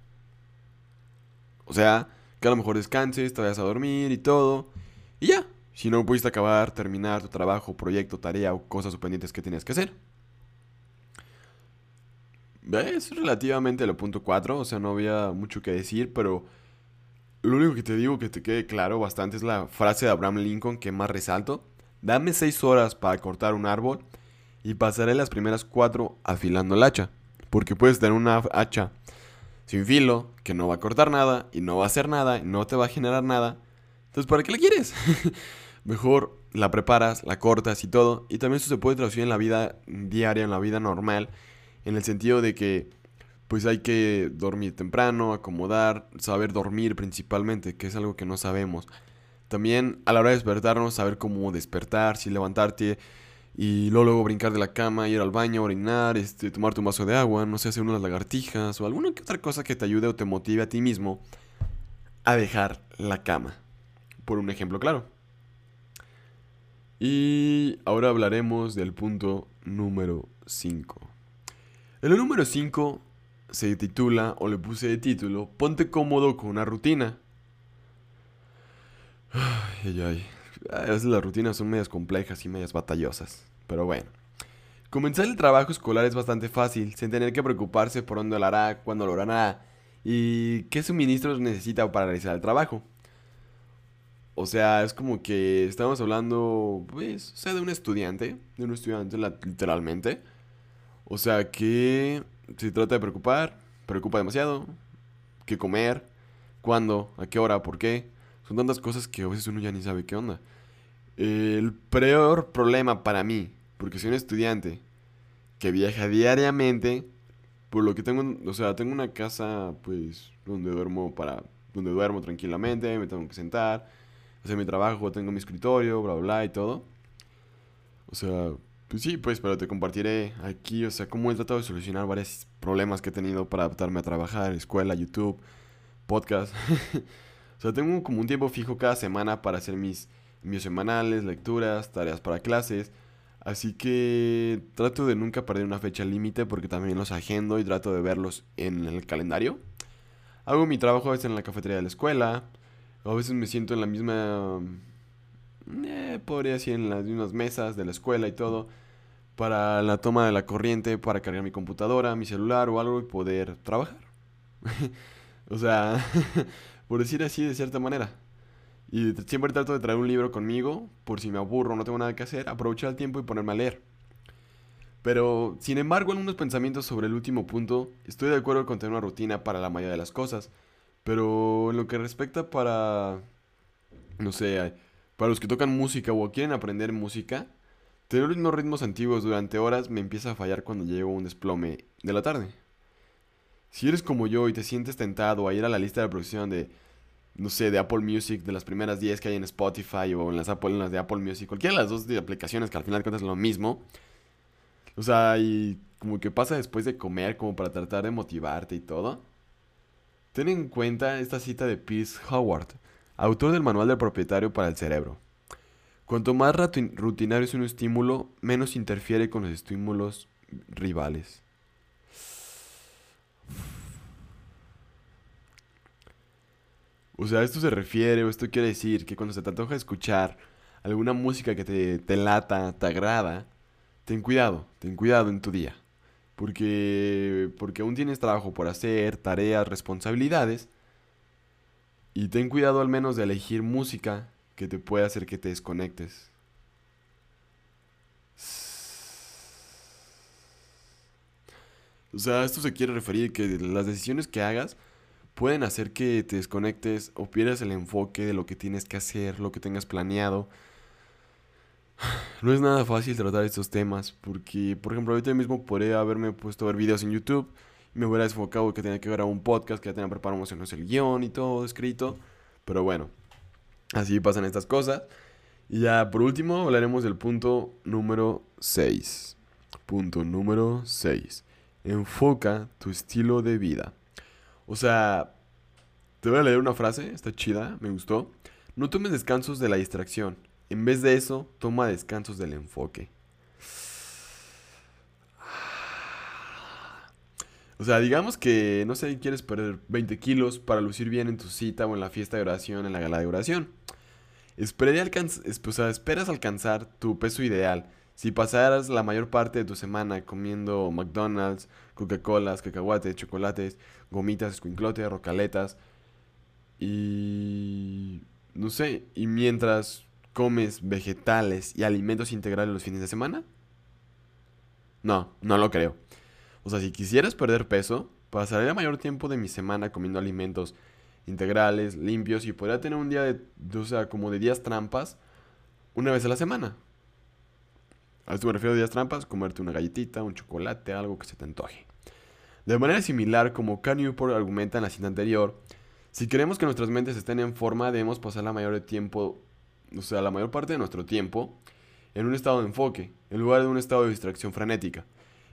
O 1.66 1.74
sea, 1.74 2.10
que 2.40 2.48
a 2.48 2.52
lo 2.52 2.58
mejor 2.58 2.78
descanses, 2.78 3.34
te 3.34 3.42
vayas 3.42 3.60
a 3.60 3.64
dormir 3.64 4.12
y 4.12 4.18
todo. 4.18 4.70
Y 5.20 5.28
ya. 5.28 5.46
Si 5.80 5.90
no 5.90 6.06
pudiste 6.06 6.28
acabar, 6.28 6.72
terminar 6.72 7.22
tu 7.22 7.30
trabajo, 7.30 7.78
proyecto, 7.78 8.20
tarea 8.20 8.54
o 8.54 8.68
cosas 8.68 8.98
pendientes 8.98 9.32
que 9.32 9.42
tienes 9.42 9.64
que 9.64 9.72
hacer. 9.72 9.94
Es 12.70 13.16
relativamente 13.16 13.88
lo 13.88 13.96
punto 13.96 14.22
4, 14.22 14.60
o 14.60 14.66
sea, 14.66 14.80
no 14.80 14.90
había 14.90 15.32
mucho 15.32 15.62
que 15.62 15.72
decir, 15.72 16.12
pero 16.12 16.44
lo 17.44 17.56
único 17.56 17.76
que 17.76 17.84
te 17.84 17.96
digo 17.96 18.20
que 18.20 18.28
te 18.28 18.42
quede 18.42 18.66
claro 18.66 19.00
bastante 19.00 19.38
es 19.38 19.44
la 19.44 19.68
frase 19.68 20.06
de 20.06 20.12
Abraham 20.12 20.40
Lincoln 20.40 20.80
que 20.80 20.92
más 20.92 21.10
resalto. 21.10 21.64
Dame 22.02 22.34
6 22.34 22.62
horas 22.66 22.94
para 22.94 23.18
cortar 23.20 23.54
un 23.54 23.66
árbol 23.66 24.00
y 24.66 24.74
pasaré 24.74 25.16
las 25.16 25.30
primeras 25.30 25.64
4 25.64 26.18
afilando 26.26 26.76
el 26.76 26.84
hacha. 26.84 27.10
Porque 27.50 27.78
puedes 27.78 28.00
tener 28.00 28.12
una 28.12 28.44
hacha 28.52 28.92
sin 29.66 29.86
filo, 29.86 30.32
que 30.44 30.54
no 30.54 30.68
va 30.68 30.76
a 30.76 30.80
cortar 30.82 31.10
nada, 31.10 31.48
y 31.54 31.62
no 31.62 31.78
va 31.78 31.86
a 31.86 31.88
hacer 31.88 32.10
nada, 32.10 32.40
y 32.40 32.44
no 32.44 32.68
te 32.68 32.76
va 32.76 32.88
a 32.88 32.90
generar 32.90 33.24
nada. 33.24 33.56
Entonces, 34.08 34.28
¿para 34.28 34.44
qué 34.44 34.52
la 34.52 34.58
quieres? 34.58 34.94
Mejor 35.84 36.40
la 36.54 36.72
preparas, 36.72 37.24
la 37.24 37.40
cortas 37.40 37.84
y 37.84 37.88
todo. 37.88 38.26
Y 38.30 38.38
también 38.38 38.58
eso 38.58 38.70
se 38.70 38.78
puede 38.78 38.96
traducir 38.98 39.24
en 39.24 39.30
la 39.30 39.38
vida 39.38 39.80
diaria, 39.88 40.44
en 40.44 40.50
la 40.50 40.60
vida 40.60 40.80
normal, 40.80 41.30
en 41.86 41.96
el 41.96 42.04
sentido 42.04 42.42
de 42.42 42.56
que 42.56 42.90
pues 43.48 43.66
hay 43.66 43.80
que 43.80 44.30
dormir 44.32 44.76
temprano, 44.76 45.34
acomodar, 45.34 46.08
saber 46.20 46.54
dormir 46.54 46.96
principalmente, 46.96 47.76
que 47.76 47.88
es 47.88 47.96
algo 47.96 48.16
que 48.16 48.26
no 48.26 48.38
sabemos. 48.38 48.88
También 49.48 50.02
a 50.06 50.14
la 50.14 50.20
hora 50.20 50.30
de 50.30 50.36
despertarnos, 50.36 50.94
saber 50.94 51.18
cómo 51.18 51.52
despertar, 51.52 52.18
si 52.18 52.30
levantarte 52.30 53.00
y 53.58 53.90
luego, 53.90 54.24
brincar 54.24 54.54
de 54.54 54.60
la 54.60 54.74
cama, 54.74 55.10
ir 55.10 55.20
al 55.20 55.32
baño, 55.32 55.64
orinar, 55.64 56.16
este, 56.16 56.52
tomarte 56.52 56.80
un 56.80 56.86
vaso 56.86 57.06
de 57.06 57.18
agua, 57.18 57.46
no 57.46 57.58
sé, 57.58 57.70
hacer 57.70 57.84
unas 57.84 58.02
lagartijas 58.02 58.80
o 58.80 58.86
alguna 58.86 59.12
que 59.14 59.24
otra 59.24 59.40
cosa 59.40 59.64
que 59.64 59.76
te 59.76 59.84
ayude 59.84 60.08
o 60.08 60.16
te 60.16 60.24
motive 60.24 60.62
a 60.62 60.70
ti 60.70 60.80
mismo 60.80 61.20
a 62.24 62.36
dejar 62.36 62.82
la 62.98 63.24
cama. 63.24 63.56
Por 64.24 64.38
un 64.38 64.50
ejemplo 64.50 64.80
claro. 64.80 65.06
Y 67.00 67.80
ahora 67.86 68.10
hablaremos 68.10 68.76
del 68.76 68.94
punto 68.94 69.48
número 69.64 70.28
5. 70.46 71.00
El 72.02 72.18
número 72.18 72.44
5 72.44 73.02
se 73.52 73.76
titula, 73.78 74.36
o 74.40 74.50
le 74.50 74.58
puse 74.58 74.88
de 74.88 74.98
título, 74.98 75.50
Ponte 75.58 75.90
cómodo 75.90 76.36
con 76.36 76.50
una 76.50 76.66
rutina. 76.66 77.18
Ay, 79.32 80.02
ay, 80.02 80.26
A 80.72 80.82
veces 80.82 81.06
las 81.06 81.24
rutinas 81.24 81.56
son 81.56 81.70
medias 81.70 81.88
complejas 81.88 82.44
y 82.44 82.50
medias 82.50 82.74
batallosas. 82.74 83.46
Pero 83.68 83.86
bueno. 83.86 84.10
Comenzar 84.90 85.26
el 85.26 85.38
trabajo 85.38 85.72
escolar 85.72 86.06
es 86.06 86.16
bastante 86.16 86.50
fácil, 86.50 86.96
sin 86.96 87.12
tener 87.12 87.32
que 87.32 87.44
preocuparse 87.44 88.02
por 88.02 88.18
dónde 88.18 88.40
lo 88.40 88.46
hará, 88.46 88.80
cuándo 88.84 89.06
lo 89.06 89.14
hará 89.22 89.62
y 90.04 90.64
qué 90.64 90.82
suministros 90.82 91.40
necesita 91.40 91.92
para 91.92 92.08
realizar 92.08 92.34
el 92.34 92.42
trabajo. 92.42 92.84
O 94.42 94.46
sea, 94.46 94.84
es 94.86 94.94
como 94.94 95.22
que 95.22 95.66
estamos 95.66 96.00
hablando, 96.00 96.86
pues, 96.88 97.34
o 97.34 97.36
sea, 97.36 97.54
de 97.54 97.60
un 97.60 97.68
estudiante, 97.68 98.38
de 98.56 98.64
un 98.64 98.74
estudiante 98.74 99.18
literalmente. 99.18 100.22
O 101.04 101.18
sea, 101.18 101.52
que 101.52 102.24
se 102.56 102.72
trata 102.72 102.96
de 102.96 103.02
preocupar, 103.02 103.58
preocupa 103.86 104.18
demasiado, 104.18 104.66
qué 105.46 105.58
comer, 105.58 106.06
cuándo, 106.62 107.12
a 107.18 107.28
qué 107.28 107.38
hora, 107.38 107.62
por 107.64 107.78
qué. 107.78 108.06
Son 108.48 108.56
tantas 108.56 108.80
cosas 108.80 109.10
que 109.10 109.24
a 109.24 109.28
veces 109.28 109.46
uno 109.48 109.60
ya 109.60 109.74
ni 109.74 109.82
sabe 109.82 110.06
qué 110.06 110.16
onda. 110.16 110.40
El 111.18 111.74
peor 111.74 112.54
problema 112.54 113.04
para 113.04 113.26
mí, 113.26 113.52
porque 113.76 114.00
soy 114.00 114.08
un 114.08 114.16
estudiante 114.16 114.80
que 115.60 115.72
viaja 115.72 116.08
diariamente, 116.08 117.04
por 117.70 117.84
lo 117.84 117.94
que 117.94 118.04
tengo, 118.04 118.38
o 118.50 118.54
sea, 118.54 118.74
tengo 118.78 118.94
una 118.94 119.12
casa, 119.12 119.74
pues, 119.82 120.32
donde 120.46 120.72
duermo 120.72 121.14
para, 121.14 121.44
donde 121.74 121.92
duermo 121.92 122.22
tranquilamente, 122.22 122.98
me 123.00 123.08
tengo 123.08 123.28
que 123.28 123.34
sentar 123.34 124.00
hacer 124.44 124.58
mi 124.58 124.66
trabajo, 124.66 125.12
tengo 125.12 125.32
mi 125.32 125.38
escritorio, 125.38 126.02
bla, 126.02 126.14
bla, 126.16 126.46
y 126.46 126.50
todo. 126.50 126.84
O 128.08 128.16
sea, 128.16 128.52
pues 128.88 129.04
sí, 129.04 129.18
pues, 129.18 129.40
pero 129.40 129.58
te 129.58 129.68
compartiré 129.68 130.34
aquí, 130.44 130.86
o 130.86 130.92
sea, 130.92 131.08
cómo 131.08 131.32
he 131.32 131.36
tratado 131.36 131.60
de 131.60 131.66
solucionar 131.66 132.08
varios 132.08 132.48
problemas 132.60 133.02
que 133.02 133.10
he 133.10 133.14
tenido 133.14 133.50
para 133.50 133.64
adaptarme 133.64 134.00
a 134.00 134.04
trabajar, 134.04 134.54
escuela, 134.54 134.96
YouTube, 134.96 135.40
podcast. 136.08 136.54
o 137.58 137.62
sea, 137.62 137.74
tengo 137.74 138.02
como 138.04 138.20
un 138.22 138.28
tiempo 138.28 138.50
fijo 138.50 138.78
cada 138.78 138.96
semana 138.96 139.42
para 139.42 139.60
hacer 139.60 139.76
mis 139.76 140.10
envíos 140.44 140.64
semanales, 140.64 141.24
lecturas, 141.24 141.92
tareas 141.92 142.20
para 142.20 142.40
clases. 142.40 142.92
Así 143.42 143.74
que 143.74 144.64
trato 144.76 145.06
de 145.06 145.16
nunca 145.16 145.46
perder 145.46 145.66
una 145.66 145.80
fecha 145.80 146.04
límite 146.04 146.46
porque 146.46 146.68
también 146.68 146.98
los 146.98 147.12
agendo 147.12 147.60
y 147.60 147.64
trato 147.64 147.94
de 147.94 148.02
verlos 148.02 148.44
en 148.58 148.86
el 148.86 149.06
calendario. 149.06 149.60
Hago 150.46 150.66
mi 150.66 150.78
trabajo 150.78 151.10
a 151.10 151.12
veces 151.12 151.26
en 151.26 151.36
la 151.36 151.44
cafetería 151.44 151.78
de 151.78 151.84
la 151.84 151.88
escuela, 151.88 152.50
a 153.04 153.14
veces 153.14 153.34
me 153.34 153.48
siento 153.48 153.74
en 153.74 153.82
la 153.82 153.88
misma, 153.88 154.62
eh, 155.86 156.20
podría 156.26 156.54
decir, 156.54 156.76
en 156.76 156.90
las 156.90 157.06
mismas 157.06 157.34
mesas 157.34 157.76
de 157.76 157.86
la 157.86 157.92
escuela 157.92 158.28
y 158.28 158.32
todo, 158.32 158.68
para 159.36 159.82
la 159.82 159.98
toma 160.00 160.26
de 160.26 160.32
la 160.32 160.46
corriente, 160.46 160.98
para 160.98 161.22
cargar 161.22 161.44
mi 161.44 161.52
computadora, 161.52 162.16
mi 162.16 162.26
celular 162.26 162.70
o 162.70 162.80
algo 162.80 163.00
y 163.00 163.04
poder 163.04 163.56
trabajar. 163.58 163.98
o 165.50 165.58
sea, 165.58 166.06
por 166.88 167.00
decir 167.00 167.24
así 167.24 167.46
de 167.46 167.56
cierta 167.56 167.80
manera. 167.80 168.12
Y 168.92 169.14
siempre 169.28 169.54
trato 169.54 169.74
de 169.74 169.80
traer 169.80 170.00
un 170.00 170.08
libro 170.08 170.32
conmigo, 170.32 170.90
por 171.04 171.20
si 171.20 171.32
me 171.32 171.38
aburro, 171.38 171.76
no 171.76 171.84
tengo 171.84 171.98
nada 171.98 172.16
que 172.16 172.24
hacer, 172.24 172.50
aprovechar 172.50 172.90
el 172.92 172.96
tiempo 172.96 173.20
y 173.20 173.24
ponerme 173.24 173.52
a 173.54 173.56
leer. 173.56 173.82
Pero, 175.02 175.58
sin 175.60 175.78
embargo, 175.78 176.12
algunos 176.12 176.36
pensamientos 176.36 176.86
sobre 176.86 177.08
el 177.08 177.14
último 177.14 177.48
punto, 177.48 177.92
estoy 178.06 178.30
de 178.30 178.36
acuerdo 178.36 178.66
con 178.66 178.80
tener 178.80 178.92
una 178.92 179.02
rutina 179.02 179.44
para 179.44 179.60
la 179.60 179.70
mayoría 179.70 179.92
de 179.92 179.98
las 179.98 180.12
cosas. 180.12 180.52
Pero 181.04 181.72
en 181.72 181.78
lo 181.78 181.88
que 181.88 181.98
respecta 181.98 182.50
para, 182.50 183.22
no 184.20 184.32
sé, 184.32 184.74
para 185.18 185.30
los 185.30 185.40
que 185.40 185.48
tocan 185.48 185.76
música 185.76 186.12
o 186.14 186.32
quieren 186.32 186.52
aprender 186.54 186.92
música, 186.94 187.48
tener 188.08 188.30
unos 188.30 188.54
ritmos 188.54 188.82
antiguos 188.84 189.24
durante 189.24 189.60
horas 189.60 189.90
me 189.90 190.02
empieza 190.02 190.32
a 190.32 190.36
fallar 190.36 190.64
cuando 190.64 190.86
llego 190.86 191.12
a 191.12 191.14
un 191.14 191.24
desplome 191.24 191.86
de 192.04 192.14
la 192.14 192.22
tarde. 192.22 192.50
Si 193.72 193.88
eres 193.88 194.04
como 194.04 194.28
yo 194.28 194.50
y 194.50 194.54
te 194.54 194.64
sientes 194.64 194.98
tentado 194.98 195.48
a 195.48 195.54
ir 195.54 195.64
a 195.66 195.70
la 195.70 195.80
lista 195.80 196.02
de 196.02 196.08
reproducción 196.08 196.50
de, 196.50 196.70
no 197.36 197.50
sé, 197.50 197.72
de 197.72 197.78
Apple 197.78 198.00
Music, 198.00 198.44
de 198.44 198.52
las 198.52 198.64
primeras 198.64 199.00
10 199.00 199.22
que 199.22 199.30
hay 199.30 199.36
en 199.36 199.44
Spotify 199.44 200.14
o 200.16 200.30
en 200.30 200.38
las, 200.38 200.50
Apple, 200.50 200.72
en 200.72 200.80
las 200.80 200.92
de 200.92 200.98
Apple 200.98 201.18
Music, 201.18 201.48
cualquiera 201.48 201.76
de 201.76 201.84
las 201.84 201.90
dos 201.90 202.06
aplicaciones 202.18 202.70
que 202.70 202.78
al 202.78 202.84
final 202.84 203.04
cuentas 203.04 203.22
lo 203.22 203.36
mismo. 203.36 203.84
O 204.96 205.04
sea, 205.04 205.38
y 205.38 205.80
como 206.00 206.20
que 206.20 206.32
pasa 206.32 206.56
después 206.56 206.86
de 206.86 206.98
comer 206.98 207.38
como 207.38 207.56
para 207.56 207.72
tratar 207.72 208.04
de 208.04 208.12
motivarte 208.12 208.76
y 208.76 208.80
todo. 208.80 209.22
Ten 210.40 210.48
en 210.48 210.70
cuenta 210.70 211.20
esta 211.20 211.38
cita 211.42 211.68
de 211.68 211.76
Pierce 211.76 212.18
Howard, 212.30 212.68
autor 213.18 213.52
del 213.52 213.62
Manual 213.62 213.90
del 213.90 213.98
Propietario 213.98 214.54
para 214.54 214.70
el 214.70 214.78
Cerebro. 214.78 215.18
Cuanto 216.06 216.34
más 216.34 216.56
rutinario 216.56 217.44
es 217.44 217.54
un 217.54 217.64
estímulo, 217.64 218.30
menos 218.40 218.78
interfiere 218.78 219.30
con 219.30 219.44
los 219.44 219.52
estímulos 219.52 220.30
rivales. 220.70 221.42
O 227.18 227.28
sea, 227.28 227.44
esto 227.44 227.60
se 227.60 227.70
refiere, 227.70 228.24
o 228.24 228.30
esto 228.30 228.50
quiere 228.50 228.70
decir 228.70 229.06
que 229.06 229.18
cuando 229.18 229.34
se 229.34 229.42
te 229.42 229.50
antoja 229.50 229.76
escuchar 229.76 230.38
alguna 230.84 231.12
música 231.12 231.54
que 231.54 231.66
te, 231.66 232.00
te 232.00 232.16
lata, 232.16 232.72
te 232.80 232.86
agrada, 232.86 233.46
ten 234.06 234.22
cuidado, 234.22 234.66
ten 234.80 234.96
cuidado 234.96 235.28
en 235.30 235.42
tu 235.42 235.52
día 235.52 235.76
porque, 236.40 237.52
porque 237.58 237.82
aún 237.82 237.96
tienes 237.96 238.20
trabajo 238.20 238.54
por 238.54 238.70
hacer, 238.70 239.18
tareas, 239.18 239.68
responsabilidades. 239.68 240.70
Y 242.14 242.30
ten 242.30 242.48
cuidado 242.48 242.80
al 242.80 242.88
menos 242.88 243.18
de 243.18 243.24
elegir 243.24 243.62
música 243.62 244.30
que 244.56 244.70
te 244.70 244.80
pueda 244.80 245.06
hacer 245.06 245.26
que 245.26 245.38
te 245.38 245.50
desconectes. 245.50 246.32
O 252.14 252.20
sea, 252.20 252.46
esto 252.46 252.62
se 252.62 252.72
quiere 252.72 252.94
referir 252.94 253.34
que 253.34 253.46
las 253.60 253.86
decisiones 253.86 254.26
que 254.26 254.42
hagas 254.42 254.78
pueden 255.36 255.64
hacer 255.64 255.92
que 255.92 256.24
te 256.24 256.38
desconectes 256.38 257.12
o 257.16 257.30
pierdas 257.30 257.62
el 257.62 257.74
enfoque 257.74 258.26
de 258.26 258.34
lo 258.34 258.46
que 258.46 258.56
tienes 258.56 258.86
que 258.86 258.96
hacer, 258.96 259.42
lo 259.42 259.52
que 259.52 259.60
tengas 259.60 259.86
planeado. 259.86 260.48
No 262.42 262.54
es 262.54 262.62
nada 262.62 262.86
fácil 262.86 263.16
tratar 263.18 263.44
estos 263.44 263.70
temas 263.70 264.12
porque, 264.12 264.78
por 264.82 264.94
ejemplo, 264.94 265.14
ahorita 265.14 265.34
mismo 265.34 265.66
podría 265.66 266.00
haberme 266.00 266.32
puesto 266.32 266.66
a 266.66 266.68
ver 266.68 266.78
videos 266.78 267.04
en 267.04 267.12
YouTube 267.12 267.52
y 267.94 268.00
me 268.00 268.06
hubiera 268.06 268.24
desfocado 268.24 268.74
que 268.74 268.82
tenía 268.82 269.00
que 269.00 269.14
a 269.14 269.26
un 269.26 269.42
podcast, 269.42 269.82
que 269.82 269.90
ya 269.90 269.94
tenía 269.94 270.10
preparado 270.10 270.40
más 270.40 270.72
el 270.74 270.86
guion 270.86 271.24
y 271.24 271.30
todo 271.30 271.66
escrito. 271.66 272.18
Pero 272.66 272.84
bueno, 272.84 273.10
así 273.94 274.20
pasan 274.20 274.46
estas 274.46 274.66
cosas. 274.66 275.04
Y 275.68 275.82
ya 275.82 276.10
por 276.10 276.22
último 276.22 276.64
hablaremos 276.64 277.04
del 277.04 277.16
punto 277.16 277.74
número 277.84 278.44
6. 278.60 279.38
Punto 279.86 280.24
número 280.24 280.82
6. 280.86 281.44
Enfoca 281.84 282.70
tu 282.78 282.90
estilo 282.90 283.42
de 283.42 283.58
vida. 283.58 283.94
O 284.66 284.76
sea, 284.76 285.34
te 286.22 286.30
voy 286.30 286.40
a 286.40 286.44
leer 286.44 286.60
una 286.60 286.74
frase, 286.74 287.12
está 287.12 287.32
chida, 287.32 287.78
me 287.82 287.90
gustó. 287.90 288.32
No 288.76 288.90
tomes 288.90 289.12
descansos 289.12 289.60
de 289.60 289.70
la 289.70 289.78
distracción. 289.78 290.38
En 290.70 290.86
vez 290.86 291.02
de 291.02 291.16
eso, 291.16 291.50
toma 291.60 291.88
descansos 291.88 292.38
del 292.38 292.54
enfoque. 292.54 293.10
O 297.80 297.86
sea, 297.86 298.00
digamos 298.00 298.38
que, 298.38 298.84
no 298.86 298.96
sé, 298.96 299.20
quieres 299.20 299.42
perder 299.42 299.80
20 299.88 300.20
kilos 300.20 300.60
para 300.60 300.82
lucir 300.82 301.10
bien 301.10 301.30
en 301.30 301.38
tu 301.38 301.48
cita 301.48 301.88
o 301.88 301.94
en 301.94 302.02
la 302.02 302.10
fiesta 302.10 302.36
de 302.36 302.42
oración, 302.44 302.86
en 302.86 302.92
la 302.92 303.00
gala 303.00 303.20
de 303.20 303.26
oración. 303.26 303.70
esperas 304.58 306.30
alcanzar 306.30 306.90
tu 307.00 307.18
peso 307.20 307.42
ideal. 307.42 307.90
Si 308.16 308.32
pasaras 308.32 308.90
la 308.90 309.02
mayor 309.02 309.30
parte 309.30 309.60
de 309.60 309.66
tu 309.66 309.78
semana 309.78 310.26
comiendo 310.26 310.92
McDonald's, 310.92 311.70
Coca-Colas, 311.94 312.62
cacahuates, 312.62 313.16
chocolates, 313.16 313.78
gomitas, 314.12 314.56
escuinclotes, 314.56 315.10
rocaletas 315.10 315.78
y... 316.80 318.24
no 318.54 318.70
sé, 318.72 319.06
y 319.16 319.28
mientras 319.28 320.09
comes 320.34 320.88
vegetales 320.88 321.76
y 321.76 321.84
alimentos 321.84 322.32
integrales 322.32 322.74
los 322.74 322.84
fines 322.84 323.02
de 323.02 323.08
semana? 323.08 323.44
No, 325.04 325.34
no 325.42 325.58
lo 325.58 325.72
creo. 325.72 325.96
O 326.64 326.70
sea, 326.70 326.80
si 326.80 326.92
quisieras 326.92 327.36
perder 327.36 327.68
peso, 327.68 328.10
pasaría 328.30 328.74
mayor 328.74 328.98
tiempo 328.98 329.28
de 329.28 329.38
mi 329.38 329.48
semana 329.48 329.92
comiendo 329.92 330.20
alimentos 330.20 330.76
integrales, 331.26 331.96
limpios 331.96 332.46
y 332.46 332.54
podría 332.54 332.82
tener 332.82 332.98
un 332.98 333.10
día 333.10 333.24
de, 333.24 333.40
o 333.78 333.86
sea, 333.86 334.10
como 334.10 334.32
de 334.32 334.40
días 334.40 334.64
trampas 334.64 335.18
una 335.94 336.12
vez 336.12 336.26
a 336.26 336.30
la 336.30 336.36
semana. 336.36 336.76
A 338.26 338.36
esto 338.36 338.48
me 338.48 338.54
refiero 338.54 338.74
a 338.74 338.78
días 338.78 338.92
trampas, 338.92 339.26
comerte 339.26 339.62
una 339.62 339.72
galletita, 339.72 340.22
un 340.22 340.34
chocolate, 340.36 340.94
algo 340.94 341.18
que 341.18 341.28
se 341.28 341.36
te 341.36 341.46
antoje. 341.46 341.88
De 342.66 342.78
manera 342.78 343.02
similar, 343.02 343.54
como 343.54 343.82
Ken 343.82 343.98
Newport 343.98 344.34
argumenta 344.34 344.78
en 344.78 344.84
la 344.84 344.90
cinta 344.92 345.08
anterior, 345.08 345.60
si 346.12 346.28
queremos 346.28 346.58
que 346.60 346.66
nuestras 346.66 346.90
mentes 346.90 347.18
estén 347.18 347.40
en 347.40 347.56
forma, 347.56 347.92
debemos 347.92 348.20
pasar 348.20 348.44
la 348.44 348.54
mayor 348.54 348.80
tiempo, 348.82 349.42
o 349.98 350.02
sea, 350.02 350.22
la 350.22 350.32
mayor 350.32 350.52
parte 350.52 350.74
de 350.74 350.80
nuestro 350.80 351.06
tiempo 351.06 351.60
en 352.14 352.26
un 352.26 352.34
estado 352.34 352.62
de 352.62 352.68
enfoque, 352.68 353.14
en 353.30 353.40
lugar 353.40 353.62
de 353.62 353.68
un 353.68 353.78
estado 353.78 354.04
de 354.04 354.10
distracción 354.10 354.54
frenética. 354.54 355.06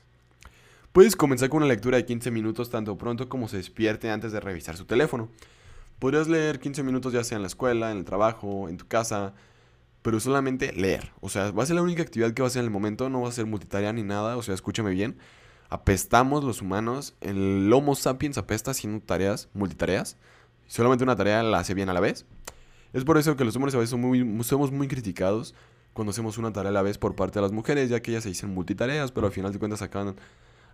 Puedes 0.92 1.16
comenzar 1.16 1.49
con 1.49 1.59
una 1.59 1.66
lectura 1.66 1.96
de 1.96 2.07
15 2.07 2.31
minutos 2.31 2.70
tanto 2.70 2.96
pronto 2.96 3.29
como 3.29 3.49
se 3.49 3.57
despierte 3.57 4.11
antes 4.11 4.33
de 4.33 4.40
revisar 4.40 4.77
su 4.77 4.85
teléfono. 4.85 5.29
Podrías 5.99 6.29
leer 6.29 6.61
15 6.61 6.83
minutos 6.83 7.12
ya 7.12 7.25
sea 7.25 7.37
en 7.37 7.42
la 7.42 7.49
escuela, 7.49 7.90
en 7.90 7.99
el 7.99 8.05
trabajo, 8.05 8.68
en 8.68 8.77
tu 8.77 8.87
casa, 8.87 9.35
pero 10.02 10.20
solamente 10.20 10.72
leer. 10.72 11.12
O 11.20 11.28
sea, 11.28 11.50
va 11.50 11.62
a 11.62 11.66
ser 11.66 11.76
la 11.76 11.82
única 11.82 12.02
actividad 12.02 12.32
que 12.32 12.42
va 12.42 12.46
a 12.46 12.50
hacer 12.50 12.60
en 12.60 12.66
el 12.66 12.70
momento, 12.70 13.08
no 13.08 13.22
va 13.22 13.28
a 13.28 13.32
ser 13.32 13.46
multitarea 13.46 13.92
ni 13.92 14.02
nada, 14.02 14.36
o 14.36 14.42
sea, 14.42 14.54
escúchame 14.54 14.90
bien. 14.90 15.16
Apestamos 15.68 16.42
los 16.42 16.62
humanos, 16.62 17.14
el 17.20 17.70
Homo 17.72 17.94
sapiens 17.94 18.38
apesta 18.38 18.72
haciendo 18.72 19.04
tareas, 19.04 19.48
multitareas. 19.54 20.16
Solamente 20.66 21.04
una 21.04 21.16
tarea 21.16 21.42
la 21.42 21.58
hace 21.58 21.74
bien 21.74 21.88
a 21.88 21.92
la 21.92 22.00
vez. 22.00 22.26
Es 22.92 23.04
por 23.04 23.18
eso 23.18 23.36
que 23.36 23.44
los 23.44 23.54
hombres 23.54 23.74
a 23.74 23.78
veces 23.78 23.90
somos 24.46 24.72
muy 24.72 24.88
criticados 24.88 25.54
cuando 25.92 26.10
hacemos 26.10 26.38
una 26.38 26.52
tarea 26.52 26.70
a 26.70 26.72
la 26.72 26.82
vez 26.82 26.98
por 26.98 27.14
parte 27.14 27.38
de 27.38 27.42
las 27.42 27.52
mujeres, 27.52 27.88
ya 27.90 28.00
que 28.00 28.10
ellas 28.10 28.22
se 28.22 28.30
dicen 28.30 28.50
multitareas, 28.54 29.12
pero 29.12 29.26
al 29.26 29.32
final 29.32 29.52
de 29.52 29.58
cuentas 29.58 29.82
acaban, 29.82 30.16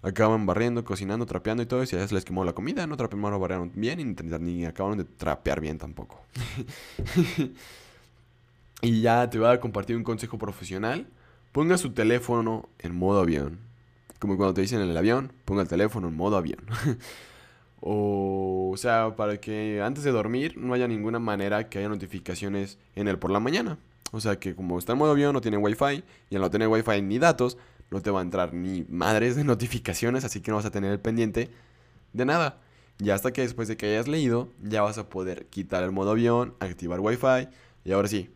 acaban 0.02 0.46
barriendo, 0.46 0.84
cocinando, 0.84 1.26
trapeando 1.26 1.62
y 1.62 1.66
todo, 1.66 1.82
y 1.82 1.86
a 1.86 1.96
ellas 1.96 2.12
les 2.12 2.24
quemó 2.24 2.44
la 2.44 2.54
comida, 2.54 2.86
no 2.86 2.96
trapearon 2.96 3.40
barrieron 3.40 3.72
bien, 3.74 3.98
ni, 3.98 4.38
ni 4.38 4.64
acabaron 4.64 4.98
de 4.98 5.04
trapear 5.04 5.60
bien 5.60 5.78
tampoco. 5.78 6.22
y 8.82 9.00
ya 9.00 9.28
te 9.30 9.38
voy 9.38 9.48
a 9.48 9.60
compartir 9.60 9.96
un 9.96 10.04
consejo 10.04 10.38
profesional. 10.38 11.06
Ponga 11.52 11.78
su 11.78 11.92
teléfono 11.92 12.68
en 12.78 12.94
modo 12.94 13.20
avión. 13.20 13.58
Como 14.18 14.36
cuando 14.36 14.54
te 14.54 14.60
dicen 14.62 14.80
en 14.80 14.90
el 14.90 14.96
avión, 14.96 15.32
ponga 15.44 15.62
el 15.62 15.68
teléfono 15.68 16.08
en 16.08 16.16
modo 16.16 16.36
avión. 16.36 16.60
O, 17.88 18.74
sea, 18.76 19.14
para 19.16 19.38
que 19.38 19.80
antes 19.82 20.02
de 20.02 20.10
dormir 20.10 20.56
no 20.56 20.74
haya 20.74 20.88
ninguna 20.88 21.18
manera 21.18 21.68
que 21.68 21.78
haya 21.78 21.88
notificaciones 21.88 22.78
en 22.96 23.06
él 23.06 23.18
por 23.18 23.30
la 23.30 23.38
mañana. 23.38 23.78
O 24.12 24.20
sea 24.20 24.40
que 24.40 24.56
como 24.56 24.78
está 24.78 24.92
en 24.92 24.98
modo 24.98 25.12
avión, 25.12 25.32
no 25.32 25.40
tiene 25.40 25.56
wifi 25.56 26.02
y 26.30 26.36
al 26.36 26.42
no 26.42 26.50
tener 26.50 26.68
wifi 26.68 27.02
ni 27.02 27.18
datos, 27.18 27.58
no 27.90 28.00
te 28.00 28.10
va 28.10 28.20
a 28.20 28.22
entrar 28.22 28.54
ni 28.54 28.84
madres 28.88 29.36
de 29.36 29.44
notificaciones, 29.44 30.24
así 30.24 30.40
que 30.40 30.50
no 30.50 30.56
vas 30.56 30.66
a 30.66 30.70
tener 30.70 30.90
el 30.90 31.00
pendiente 31.00 31.50
de 32.12 32.24
nada. 32.24 32.58
Y 32.98 33.10
hasta 33.10 33.32
que 33.32 33.42
después 33.42 33.68
de 33.68 33.76
que 33.76 33.86
hayas 33.86 34.08
leído, 34.08 34.48
ya 34.62 34.82
vas 34.82 34.98
a 34.98 35.08
poder 35.08 35.46
quitar 35.46 35.84
el 35.84 35.92
modo 35.92 36.12
avión, 36.12 36.54
activar 36.60 36.98
wifi 37.00 37.48
y 37.84 37.92
ahora 37.92 38.08
sí. 38.08 38.30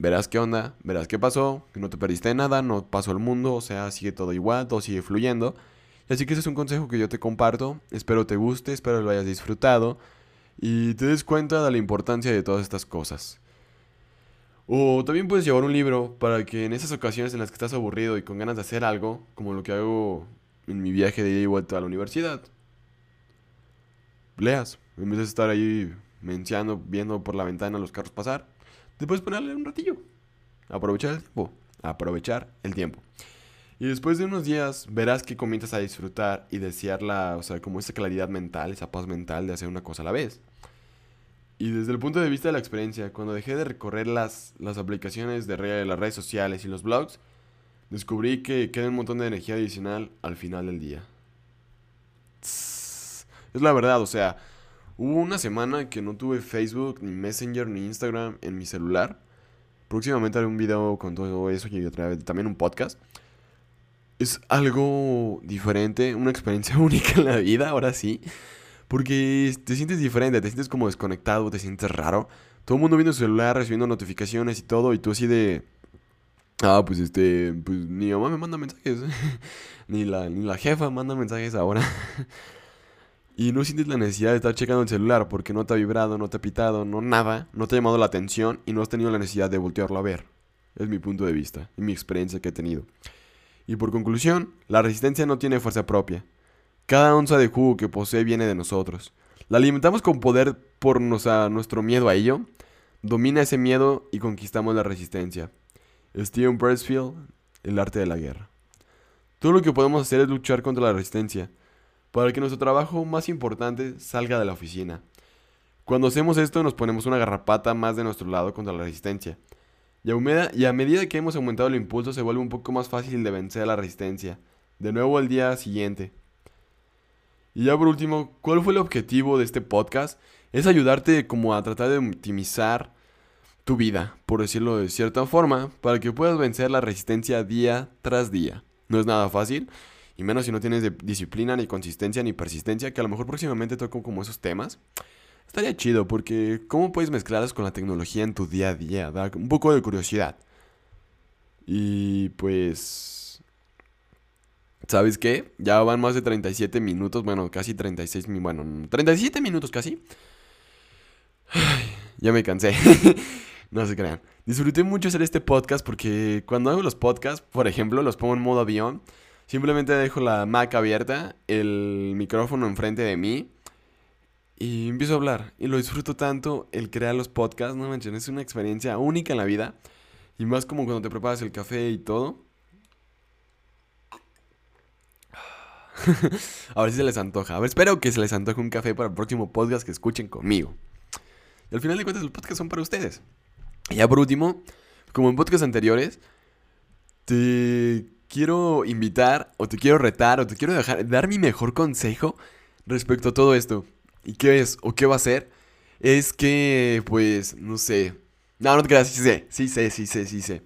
Verás 0.00 0.28
qué 0.28 0.38
onda, 0.38 0.74
verás 0.82 1.08
qué 1.08 1.18
pasó, 1.18 1.66
que 1.74 1.78
no 1.78 1.90
te 1.90 1.98
perdiste 1.98 2.34
nada, 2.34 2.62
no 2.62 2.86
pasó 2.86 3.12
el 3.12 3.18
mundo, 3.18 3.52
o 3.52 3.60
sea, 3.60 3.90
sigue 3.90 4.12
todo 4.12 4.32
igual, 4.32 4.66
todo 4.66 4.80
sigue 4.80 5.02
fluyendo. 5.02 5.54
Así 6.08 6.24
que 6.24 6.32
ese 6.32 6.40
es 6.40 6.46
un 6.46 6.54
consejo 6.54 6.88
que 6.88 6.98
yo 6.98 7.06
te 7.10 7.18
comparto. 7.18 7.78
Espero 7.90 8.26
te 8.26 8.36
guste, 8.36 8.72
espero 8.72 9.02
lo 9.02 9.10
hayas 9.10 9.26
disfrutado 9.26 9.98
y 10.58 10.94
te 10.94 11.04
des 11.04 11.22
cuenta 11.22 11.62
de 11.62 11.70
la 11.70 11.76
importancia 11.76 12.32
de 12.32 12.42
todas 12.42 12.62
estas 12.62 12.86
cosas. 12.86 13.40
O 14.66 15.04
también 15.04 15.28
puedes 15.28 15.44
llevar 15.44 15.64
un 15.64 15.72
libro 15.74 16.16
para 16.18 16.46
que 16.46 16.64
en 16.64 16.72
esas 16.72 16.92
ocasiones 16.92 17.34
en 17.34 17.40
las 17.40 17.50
que 17.50 17.56
estás 17.56 17.74
aburrido 17.74 18.16
y 18.16 18.22
con 18.22 18.38
ganas 18.38 18.56
de 18.56 18.62
hacer 18.62 18.84
algo, 18.84 19.26
como 19.34 19.52
lo 19.52 19.62
que 19.62 19.72
hago 19.72 20.26
en 20.66 20.80
mi 20.80 20.92
viaje 20.92 21.22
de 21.22 21.28
ida 21.30 21.40
y 21.40 21.46
vuelta 21.46 21.76
a 21.76 21.80
la 21.80 21.86
universidad, 21.86 22.40
leas. 24.38 24.78
En 24.96 25.10
vez 25.10 25.18
de 25.18 25.24
estar 25.24 25.50
ahí 25.50 25.94
menciando, 26.22 26.80
viendo 26.82 27.22
por 27.22 27.34
la 27.34 27.44
ventana 27.44 27.78
los 27.78 27.92
carros 27.92 28.12
pasar, 28.12 28.46
puedes 29.06 29.22
ponerle 29.22 29.54
un 29.54 29.64
ratillo. 29.64 29.96
Aprovechar 30.68 31.12
el 31.12 31.22
tiempo. 31.22 31.52
Aprovechar 31.82 32.48
el 32.62 32.74
tiempo. 32.74 33.00
Y 33.78 33.86
después 33.86 34.18
de 34.18 34.26
unos 34.26 34.44
días 34.44 34.86
verás 34.90 35.22
que 35.22 35.36
comienzas 35.36 35.72
a 35.72 35.78
disfrutar 35.78 36.46
y 36.50 36.58
desearla, 36.58 37.36
o 37.38 37.42
sea, 37.42 37.60
como 37.60 37.78
esa 37.78 37.94
claridad 37.94 38.28
mental, 38.28 38.72
esa 38.72 38.90
paz 38.90 39.06
mental 39.06 39.46
de 39.46 39.54
hacer 39.54 39.68
una 39.68 39.82
cosa 39.82 40.02
a 40.02 40.04
la 40.04 40.12
vez. 40.12 40.40
Y 41.58 41.70
desde 41.70 41.92
el 41.92 41.98
punto 41.98 42.20
de 42.20 42.28
vista 42.28 42.48
de 42.48 42.52
la 42.52 42.58
experiencia, 42.58 43.12
cuando 43.12 43.32
dejé 43.32 43.56
de 43.56 43.64
recorrer 43.64 44.06
las, 44.06 44.54
las 44.58 44.76
aplicaciones 44.76 45.46
de, 45.46 45.56
de 45.56 45.84
las 45.84 45.98
redes 45.98 46.14
sociales 46.14 46.64
y 46.64 46.68
los 46.68 46.82
blogs, 46.82 47.18
descubrí 47.88 48.42
que 48.42 48.70
queda 48.70 48.88
un 48.88 48.94
montón 48.94 49.18
de 49.18 49.26
energía 49.26 49.54
adicional 49.54 50.10
al 50.22 50.36
final 50.36 50.66
del 50.66 50.78
día. 50.78 51.02
Es 52.42 53.26
la 53.54 53.72
verdad, 53.72 54.00
o 54.00 54.06
sea, 54.06 54.36
hubo 55.00 55.14
una 55.14 55.38
semana 55.38 55.88
que 55.88 56.02
no 56.02 56.14
tuve 56.14 56.42
Facebook, 56.42 56.98
ni 57.00 57.10
Messenger, 57.10 57.66
ni 57.66 57.86
Instagram 57.86 58.36
en 58.42 58.58
mi 58.58 58.66
celular. 58.66 59.18
Próximamente 59.88 60.36
haré 60.36 60.46
un 60.46 60.58
video 60.58 60.98
con 60.98 61.14
todo 61.14 61.48
eso 61.48 61.68
y 61.68 61.90
también 61.90 62.46
un 62.46 62.54
podcast 62.54 62.98
es 64.18 64.38
algo 64.48 65.40
diferente, 65.42 66.14
una 66.14 66.30
experiencia 66.30 66.76
única 66.78 67.12
en 67.16 67.24
la 67.24 67.38
vida, 67.38 67.70
ahora 67.70 67.94
sí. 67.94 68.20
Porque 68.88 69.56
te 69.64 69.74
sientes 69.74 70.00
diferente, 70.00 70.42
te 70.42 70.48
sientes 70.48 70.68
como 70.68 70.86
desconectado, 70.86 71.50
te 71.50 71.58
sientes 71.58 71.90
raro. 71.90 72.28
Todo 72.66 72.76
el 72.76 72.82
mundo 72.82 72.98
viendo 72.98 73.14
su 73.14 73.20
celular, 73.20 73.56
recibiendo 73.56 73.86
notificaciones 73.86 74.58
y 74.58 74.62
todo, 74.62 74.92
y 74.92 74.98
tú 74.98 75.12
así 75.12 75.26
de... 75.26 75.64
Ah, 76.62 76.84
pues 76.84 76.98
este, 76.98 77.54
pues 77.64 77.78
ni 77.86 78.10
mamá 78.12 78.28
me 78.28 78.36
manda 78.36 78.58
mensajes, 78.58 78.98
ni, 79.88 80.04
la, 80.04 80.28
ni 80.28 80.44
la 80.44 80.58
jefa 80.58 80.90
manda 80.90 81.14
mensajes 81.14 81.54
ahora. 81.54 81.80
y 83.40 83.52
no 83.52 83.64
sientes 83.64 83.88
la 83.88 83.96
necesidad 83.96 84.32
de 84.32 84.36
estar 84.36 84.54
checando 84.54 84.82
el 84.82 84.88
celular 84.90 85.30
porque 85.30 85.54
no 85.54 85.64
te 85.64 85.72
ha 85.72 85.76
vibrado, 85.78 86.18
no 86.18 86.28
te 86.28 86.36
ha 86.36 86.42
pitado, 86.42 86.84
no 86.84 87.00
nada, 87.00 87.48
no 87.54 87.66
te 87.66 87.74
ha 87.74 87.78
llamado 87.78 87.96
la 87.96 88.04
atención 88.04 88.60
y 88.66 88.74
no 88.74 88.82
has 88.82 88.90
tenido 88.90 89.10
la 89.10 89.18
necesidad 89.18 89.48
de 89.48 89.56
voltearlo 89.56 89.96
a 89.96 90.02
ver. 90.02 90.26
Es 90.76 90.88
mi 90.88 90.98
punto 90.98 91.24
de 91.24 91.32
vista 91.32 91.70
y 91.78 91.80
mi 91.80 91.90
experiencia 91.92 92.40
que 92.40 92.50
he 92.50 92.52
tenido. 92.52 92.82
Y 93.66 93.76
por 93.76 93.92
conclusión, 93.92 94.52
la 94.68 94.82
resistencia 94.82 95.24
no 95.24 95.38
tiene 95.38 95.58
fuerza 95.58 95.86
propia. 95.86 96.22
Cada 96.84 97.16
onza 97.16 97.38
de 97.38 97.46
jugo 97.46 97.78
que 97.78 97.88
posee 97.88 98.24
viene 98.24 98.44
de 98.44 98.54
nosotros. 98.54 99.14
La 99.48 99.56
alimentamos 99.56 100.02
con 100.02 100.20
poder 100.20 100.58
por 100.78 101.00
nuestro 101.00 101.82
miedo 101.82 102.10
a 102.10 102.14
ello. 102.14 102.42
Domina 103.00 103.40
ese 103.40 103.56
miedo 103.56 104.06
y 104.12 104.18
conquistamos 104.18 104.74
la 104.74 104.82
resistencia. 104.82 105.50
Steven 106.14 106.58
Pressfield, 106.58 107.14
El 107.62 107.78
arte 107.78 108.00
de 108.00 108.06
la 108.06 108.18
guerra. 108.18 108.50
Todo 109.38 109.52
lo 109.52 109.62
que 109.62 109.72
podemos 109.72 110.02
hacer 110.02 110.20
es 110.20 110.28
luchar 110.28 110.60
contra 110.60 110.84
la 110.84 110.92
resistencia, 110.92 111.50
para 112.10 112.32
que 112.32 112.40
nuestro 112.40 112.58
trabajo 112.58 113.04
más 113.04 113.28
importante 113.28 113.98
salga 114.00 114.38
de 114.38 114.44
la 114.44 114.52
oficina. 114.52 115.02
Cuando 115.84 116.08
hacemos 116.08 116.38
esto 116.38 116.62
nos 116.62 116.74
ponemos 116.74 117.06
una 117.06 117.18
garrapata 117.18 117.74
más 117.74 117.96
de 117.96 118.04
nuestro 118.04 118.28
lado 118.28 118.54
contra 118.54 118.72
la 118.72 118.84
resistencia. 118.84 119.38
Y 120.02 120.64
a, 120.64 120.72
medida 120.72 121.06
que 121.06 121.18
hemos 121.18 121.36
aumentado 121.36 121.68
el 121.68 121.74
impulso 121.74 122.12
se 122.12 122.22
vuelve 122.22 122.40
un 122.40 122.48
poco 122.48 122.72
más 122.72 122.88
fácil 122.88 123.22
de 123.22 123.30
vencer 123.30 123.66
la 123.66 123.76
resistencia. 123.76 124.38
De 124.78 124.92
nuevo 124.92 125.18
al 125.18 125.28
día 125.28 125.54
siguiente. 125.56 126.12
Y 127.54 127.64
ya 127.64 127.76
por 127.76 127.86
último, 127.88 128.38
¿cuál 128.40 128.62
fue 128.62 128.72
el 128.72 128.78
objetivo 128.78 129.36
de 129.36 129.44
este 129.44 129.60
podcast? 129.60 130.18
Es 130.52 130.66
ayudarte 130.66 131.26
como 131.26 131.54
a 131.54 131.62
tratar 131.62 131.90
de 131.90 131.98
optimizar 131.98 132.94
tu 133.64 133.76
vida, 133.76 134.16
por 134.24 134.40
decirlo 134.40 134.78
de 134.78 134.88
cierta 134.88 135.26
forma, 135.26 135.70
para 135.80 136.00
que 136.00 136.12
puedas 136.12 136.38
vencer 136.38 136.70
la 136.70 136.80
resistencia 136.80 137.44
día 137.44 137.90
tras 138.00 138.30
día. 138.30 138.64
No 138.88 138.98
es 138.98 139.06
nada 139.06 139.28
fácil, 139.28 139.68
y 140.20 140.22
menos 140.22 140.44
si 140.44 140.52
no 140.52 140.60
tienes 140.60 140.84
disciplina, 141.02 141.56
ni 141.56 141.66
consistencia, 141.66 142.22
ni 142.22 142.34
persistencia, 142.34 142.92
que 142.92 143.00
a 143.00 143.02
lo 143.02 143.08
mejor 143.08 143.24
próximamente 143.24 143.78
toco 143.78 144.02
como 144.02 144.20
esos 144.20 144.38
temas. 144.38 144.78
Estaría 145.46 145.74
chido 145.74 146.06
porque 146.06 146.60
¿cómo 146.68 146.92
puedes 146.92 147.10
mezclarlas 147.10 147.54
con 147.54 147.64
la 147.64 147.72
tecnología 147.72 148.22
en 148.22 148.34
tu 148.34 148.46
día 148.46 148.68
a 148.68 148.74
día? 148.74 149.10
Da 149.10 149.30
un 149.34 149.48
poco 149.48 149.74
de 149.74 149.80
curiosidad. 149.80 150.36
Y 151.64 152.28
pues... 152.30 153.42
¿Sabes 154.88 155.16
qué? 155.16 155.54
Ya 155.56 155.80
van 155.82 156.02
más 156.02 156.14
de 156.14 156.20
37 156.20 156.80
minutos, 156.80 157.22
bueno, 157.24 157.50
casi 157.50 157.72
36, 157.72 158.26
bueno, 158.28 158.88
37 158.90 159.40
minutos 159.40 159.70
casi. 159.70 160.02
ya 162.18 162.30
me 162.30 162.42
cansé. 162.42 162.74
no 163.70 163.86
se 163.86 163.96
crean. 163.96 164.20
Disfruté 164.44 164.82
mucho 164.82 165.08
hacer 165.08 165.22
este 165.22 165.40
podcast 165.40 165.82
porque 165.82 166.44
cuando 166.46 166.68
hago 166.68 166.82
los 166.82 166.94
podcasts, 166.94 167.40
por 167.40 167.66
ejemplo, 167.66 168.02
los 168.02 168.18
pongo 168.18 168.34
en 168.34 168.42
modo 168.42 168.60
avión. 168.60 169.00
Simplemente 169.50 169.92
dejo 169.94 170.20
la 170.20 170.46
Mac 170.46 170.72
abierta, 170.76 171.34
el 171.48 172.12
micrófono 172.14 172.68
enfrente 172.68 173.02
de 173.02 173.16
mí 173.16 173.50
y 174.56 174.88
empiezo 174.88 175.14
a 175.14 175.16
hablar. 175.16 175.54
Y 175.58 175.66
lo 175.66 175.76
disfruto 175.76 176.14
tanto 176.14 176.68
el 176.70 176.88
crear 176.88 177.16
los 177.16 177.26
podcasts, 177.26 177.74
no 177.74 177.88
manches, 177.88 178.14
es 178.14 178.28
una 178.28 178.42
experiencia 178.42 178.96
única 178.96 179.32
en 179.32 179.38
la 179.38 179.44
vida. 179.44 179.74
Y 180.38 180.46
más 180.46 180.66
como 180.66 180.84
cuando 180.84 181.02
te 181.02 181.10
preparas 181.10 181.42
el 181.42 181.50
café 181.50 181.90
y 181.90 181.98
todo. 181.98 182.44
a 186.76 186.82
ver 186.82 186.92
si 186.92 186.98
se 186.98 187.02
les 187.02 187.18
antoja. 187.18 187.56
A 187.56 187.58
ver, 187.58 187.66
espero 187.66 187.98
que 187.98 188.12
se 188.12 188.20
les 188.20 188.32
antoje 188.32 188.60
un 188.60 188.70
café 188.70 188.94
para 188.94 189.08
el 189.08 189.16
próximo 189.16 189.52
podcast 189.52 189.84
que 189.84 189.90
escuchen 189.90 190.28
conmigo. 190.28 190.76
Y 191.72 191.74
al 191.74 191.80
final 191.80 191.98
de 191.98 192.04
cuentas, 192.04 192.22
los 192.22 192.30
podcasts 192.30 192.58
son 192.58 192.68
para 192.68 192.82
ustedes. 192.82 193.20
Y 193.88 193.96
ya 193.96 194.06
por 194.06 194.20
último, 194.20 194.62
como 195.12 195.28
en 195.28 195.34
podcasts 195.34 195.64
anteriores, 195.64 196.20
te 197.24 198.19
quiero 198.30 198.84
invitar, 198.86 199.52
o 199.58 199.68
te 199.68 199.76
quiero 199.76 199.98
retar, 199.98 200.40
o 200.40 200.46
te 200.46 200.56
quiero 200.56 200.72
dejar, 200.72 201.06
dar 201.06 201.28
mi 201.28 201.38
mejor 201.38 201.74
consejo 201.74 202.36
respecto 202.86 203.30
a 203.30 203.34
todo 203.34 203.54
esto. 203.54 203.84
¿Y 204.24 204.34
qué 204.34 204.60
es? 204.60 204.78
¿O 204.82 204.94
qué 204.94 205.04
va 205.06 205.16
a 205.16 205.18
ser? 205.18 205.50
Es 205.98 206.32
que, 206.32 207.02
pues, 207.04 207.56
no 207.56 207.76
sé. 207.76 208.14
No, 208.58 208.76
no 208.76 208.82
te 208.82 208.88
creas, 208.88 209.08
sí 209.08 209.22
sé, 209.22 209.46
sí 209.50 209.68
sé, 209.68 209.90
sí 209.90 210.06
sé, 210.06 210.26
sí 210.26 210.40
sé. 210.42 210.62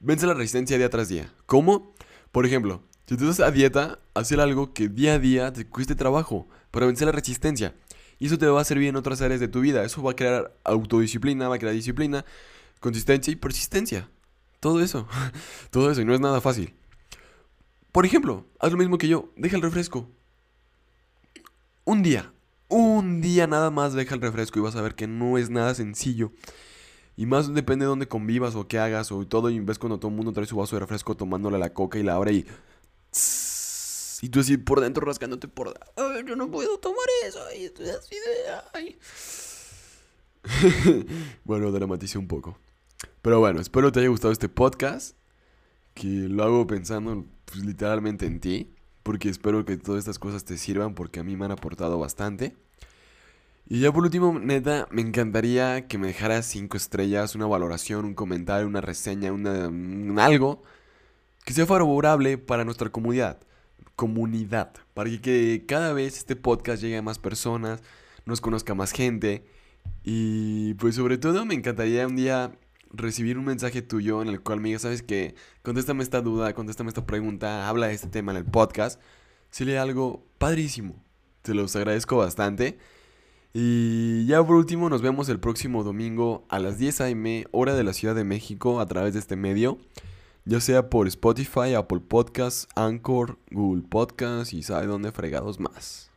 Vence 0.00 0.26
la 0.26 0.34
resistencia 0.34 0.78
día 0.78 0.88
tras 0.88 1.08
día. 1.08 1.32
¿Cómo? 1.46 1.94
Por 2.32 2.46
ejemplo, 2.46 2.82
si 3.06 3.16
tú 3.16 3.28
estás 3.28 3.46
a 3.46 3.50
dieta, 3.50 3.98
hacer 4.14 4.40
algo 4.40 4.72
que 4.72 4.88
día 4.88 5.14
a 5.14 5.18
día 5.18 5.52
te 5.52 5.66
cueste 5.66 5.94
trabajo 5.94 6.48
para 6.70 6.86
vencer 6.86 7.06
la 7.06 7.12
resistencia. 7.12 7.74
Y 8.18 8.26
eso 8.26 8.38
te 8.38 8.46
va 8.46 8.60
a 8.60 8.64
servir 8.64 8.88
en 8.88 8.96
otras 8.96 9.20
áreas 9.20 9.40
de 9.40 9.48
tu 9.48 9.60
vida. 9.60 9.84
Eso 9.84 10.02
va 10.02 10.12
a 10.12 10.16
crear 10.16 10.54
autodisciplina, 10.64 11.48
va 11.48 11.56
a 11.56 11.58
crear 11.58 11.74
disciplina, 11.74 12.24
consistencia 12.80 13.32
y 13.32 13.36
persistencia. 13.36 14.08
Todo 14.60 14.80
eso. 14.80 15.08
Todo 15.70 15.90
eso. 15.90 16.00
Y 16.00 16.04
no 16.04 16.14
es 16.14 16.20
nada 16.20 16.40
fácil. 16.40 16.74
Por 17.92 18.06
ejemplo, 18.06 18.46
haz 18.60 18.70
lo 18.70 18.78
mismo 18.78 18.98
que 18.98 19.08
yo. 19.08 19.32
Deja 19.36 19.56
el 19.56 19.62
refresco. 19.62 20.08
Un 21.84 22.02
día 22.02 22.32
un 22.70 23.20
día 23.20 23.46
nada 23.46 23.70
más 23.70 23.92
deja 23.92 24.14
el 24.14 24.22
refresco 24.22 24.58
y 24.58 24.62
vas 24.62 24.76
a 24.76 24.82
ver 24.82 24.94
que 24.94 25.06
no 25.06 25.36
es 25.36 25.50
nada 25.50 25.74
sencillo. 25.74 26.32
Y 27.16 27.26
más 27.26 27.52
depende 27.52 27.84
de 27.84 27.88
dónde 27.88 28.08
convivas 28.08 28.54
o 28.54 28.66
qué 28.66 28.78
hagas 28.78 29.12
o 29.12 29.26
todo. 29.26 29.50
Y 29.50 29.58
ves 29.60 29.78
cuando 29.78 29.98
todo 29.98 30.10
el 30.10 30.16
mundo 30.16 30.32
trae 30.32 30.46
su 30.46 30.56
vaso 30.56 30.76
de 30.76 30.80
refresco 30.80 31.16
tomándole 31.16 31.58
la 31.58 31.74
coca 31.74 31.98
y 31.98 32.02
la 32.02 32.14
abre 32.14 32.32
y... 32.32 32.46
Y 34.22 34.28
tú 34.28 34.40
así 34.40 34.56
por 34.56 34.80
dentro 34.80 35.04
rascándote 35.04 35.48
por... 35.48 35.74
Ay, 35.96 36.22
yo 36.26 36.36
no 36.36 36.50
puedo 36.50 36.78
tomar 36.78 37.04
eso. 37.26 37.40
Y 37.58 37.64
estoy 37.64 37.88
así 37.90 38.14
de... 38.14 38.98
bueno, 41.44 41.70
dramaticé 41.72 42.16
un 42.18 42.28
poco. 42.28 42.56
Pero 43.22 43.40
bueno, 43.40 43.60
espero 43.60 43.92
te 43.92 44.00
haya 44.00 44.08
gustado 44.08 44.32
este 44.32 44.48
podcast. 44.48 45.16
Que 45.94 46.06
lo 46.06 46.44
hago 46.44 46.66
pensando 46.66 47.26
pues, 47.44 47.64
literalmente 47.64 48.26
en 48.26 48.40
ti 48.40 48.74
porque 49.02 49.28
espero 49.28 49.64
que 49.64 49.76
todas 49.76 50.00
estas 50.00 50.18
cosas 50.18 50.44
te 50.44 50.58
sirvan 50.58 50.94
porque 50.94 51.20
a 51.20 51.24
mí 51.24 51.36
me 51.36 51.44
han 51.44 51.52
aportado 51.52 51.98
bastante. 51.98 52.56
Y 53.68 53.80
ya 53.80 53.92
por 53.92 54.02
último, 54.02 54.38
neta, 54.38 54.88
me 54.90 55.00
encantaría 55.00 55.86
que 55.86 55.96
me 55.96 56.08
dejaras 56.08 56.46
5 56.46 56.76
estrellas, 56.76 57.34
una 57.34 57.46
valoración, 57.46 58.04
un 58.04 58.14
comentario, 58.14 58.66
una 58.66 58.80
reseña, 58.80 59.32
una, 59.32 60.24
algo 60.24 60.62
que 61.44 61.52
sea 61.52 61.66
favorable 61.66 62.36
para 62.36 62.64
nuestra 62.64 62.90
comunidad. 62.90 63.40
Comunidad. 63.96 64.72
Para 64.94 65.10
que 65.20 65.64
cada 65.66 65.92
vez 65.92 66.18
este 66.18 66.36
podcast 66.36 66.82
llegue 66.82 66.96
a 66.96 67.02
más 67.02 67.18
personas, 67.18 67.80
nos 68.26 68.40
conozca 68.40 68.74
más 68.74 68.92
gente. 68.92 69.44
Y 70.04 70.74
pues 70.74 70.96
sobre 70.96 71.18
todo 71.18 71.44
me 71.46 71.54
encantaría 71.54 72.06
un 72.06 72.16
día 72.16 72.52
recibir 72.90 73.38
un 73.38 73.44
mensaje 73.44 73.82
tuyo 73.82 74.22
en 74.22 74.28
el 74.28 74.40
cual 74.40 74.60
me 74.60 74.68
digas, 74.68 74.82
¿sabes 74.82 75.02
qué? 75.02 75.34
Contéstame 75.62 76.02
esta 76.02 76.20
duda, 76.20 76.54
contéstame 76.54 76.88
esta 76.88 77.06
pregunta, 77.06 77.68
habla 77.68 77.88
de 77.88 77.94
este 77.94 78.08
tema 78.08 78.32
en 78.32 78.38
el 78.38 78.44
podcast. 78.44 79.00
Sería 79.50 79.82
algo 79.82 80.24
padrísimo. 80.38 81.02
Te 81.42 81.54
los 81.54 81.74
agradezco 81.76 82.16
bastante. 82.16 82.78
Y 83.52 84.26
ya 84.26 84.44
por 84.44 84.56
último, 84.56 84.88
nos 84.90 85.02
vemos 85.02 85.28
el 85.28 85.40
próximo 85.40 85.82
domingo 85.82 86.44
a 86.48 86.58
las 86.58 86.78
10 86.78 87.00
a.m. 87.00 87.46
hora 87.50 87.74
de 87.74 87.82
la 87.82 87.92
Ciudad 87.92 88.14
de 88.14 88.24
México 88.24 88.80
a 88.80 88.86
través 88.86 89.14
de 89.14 89.20
este 89.20 89.36
medio. 89.36 89.78
Ya 90.44 90.60
sea 90.60 90.88
por 90.88 91.06
Spotify, 91.08 91.74
Apple 91.76 92.00
Podcasts, 92.00 92.68
Anchor, 92.74 93.38
Google 93.50 93.82
Podcasts 93.88 94.52
y 94.52 94.62
sabe 94.62 94.86
dónde 94.86 95.12
fregados 95.12 95.60
más. 95.60 96.09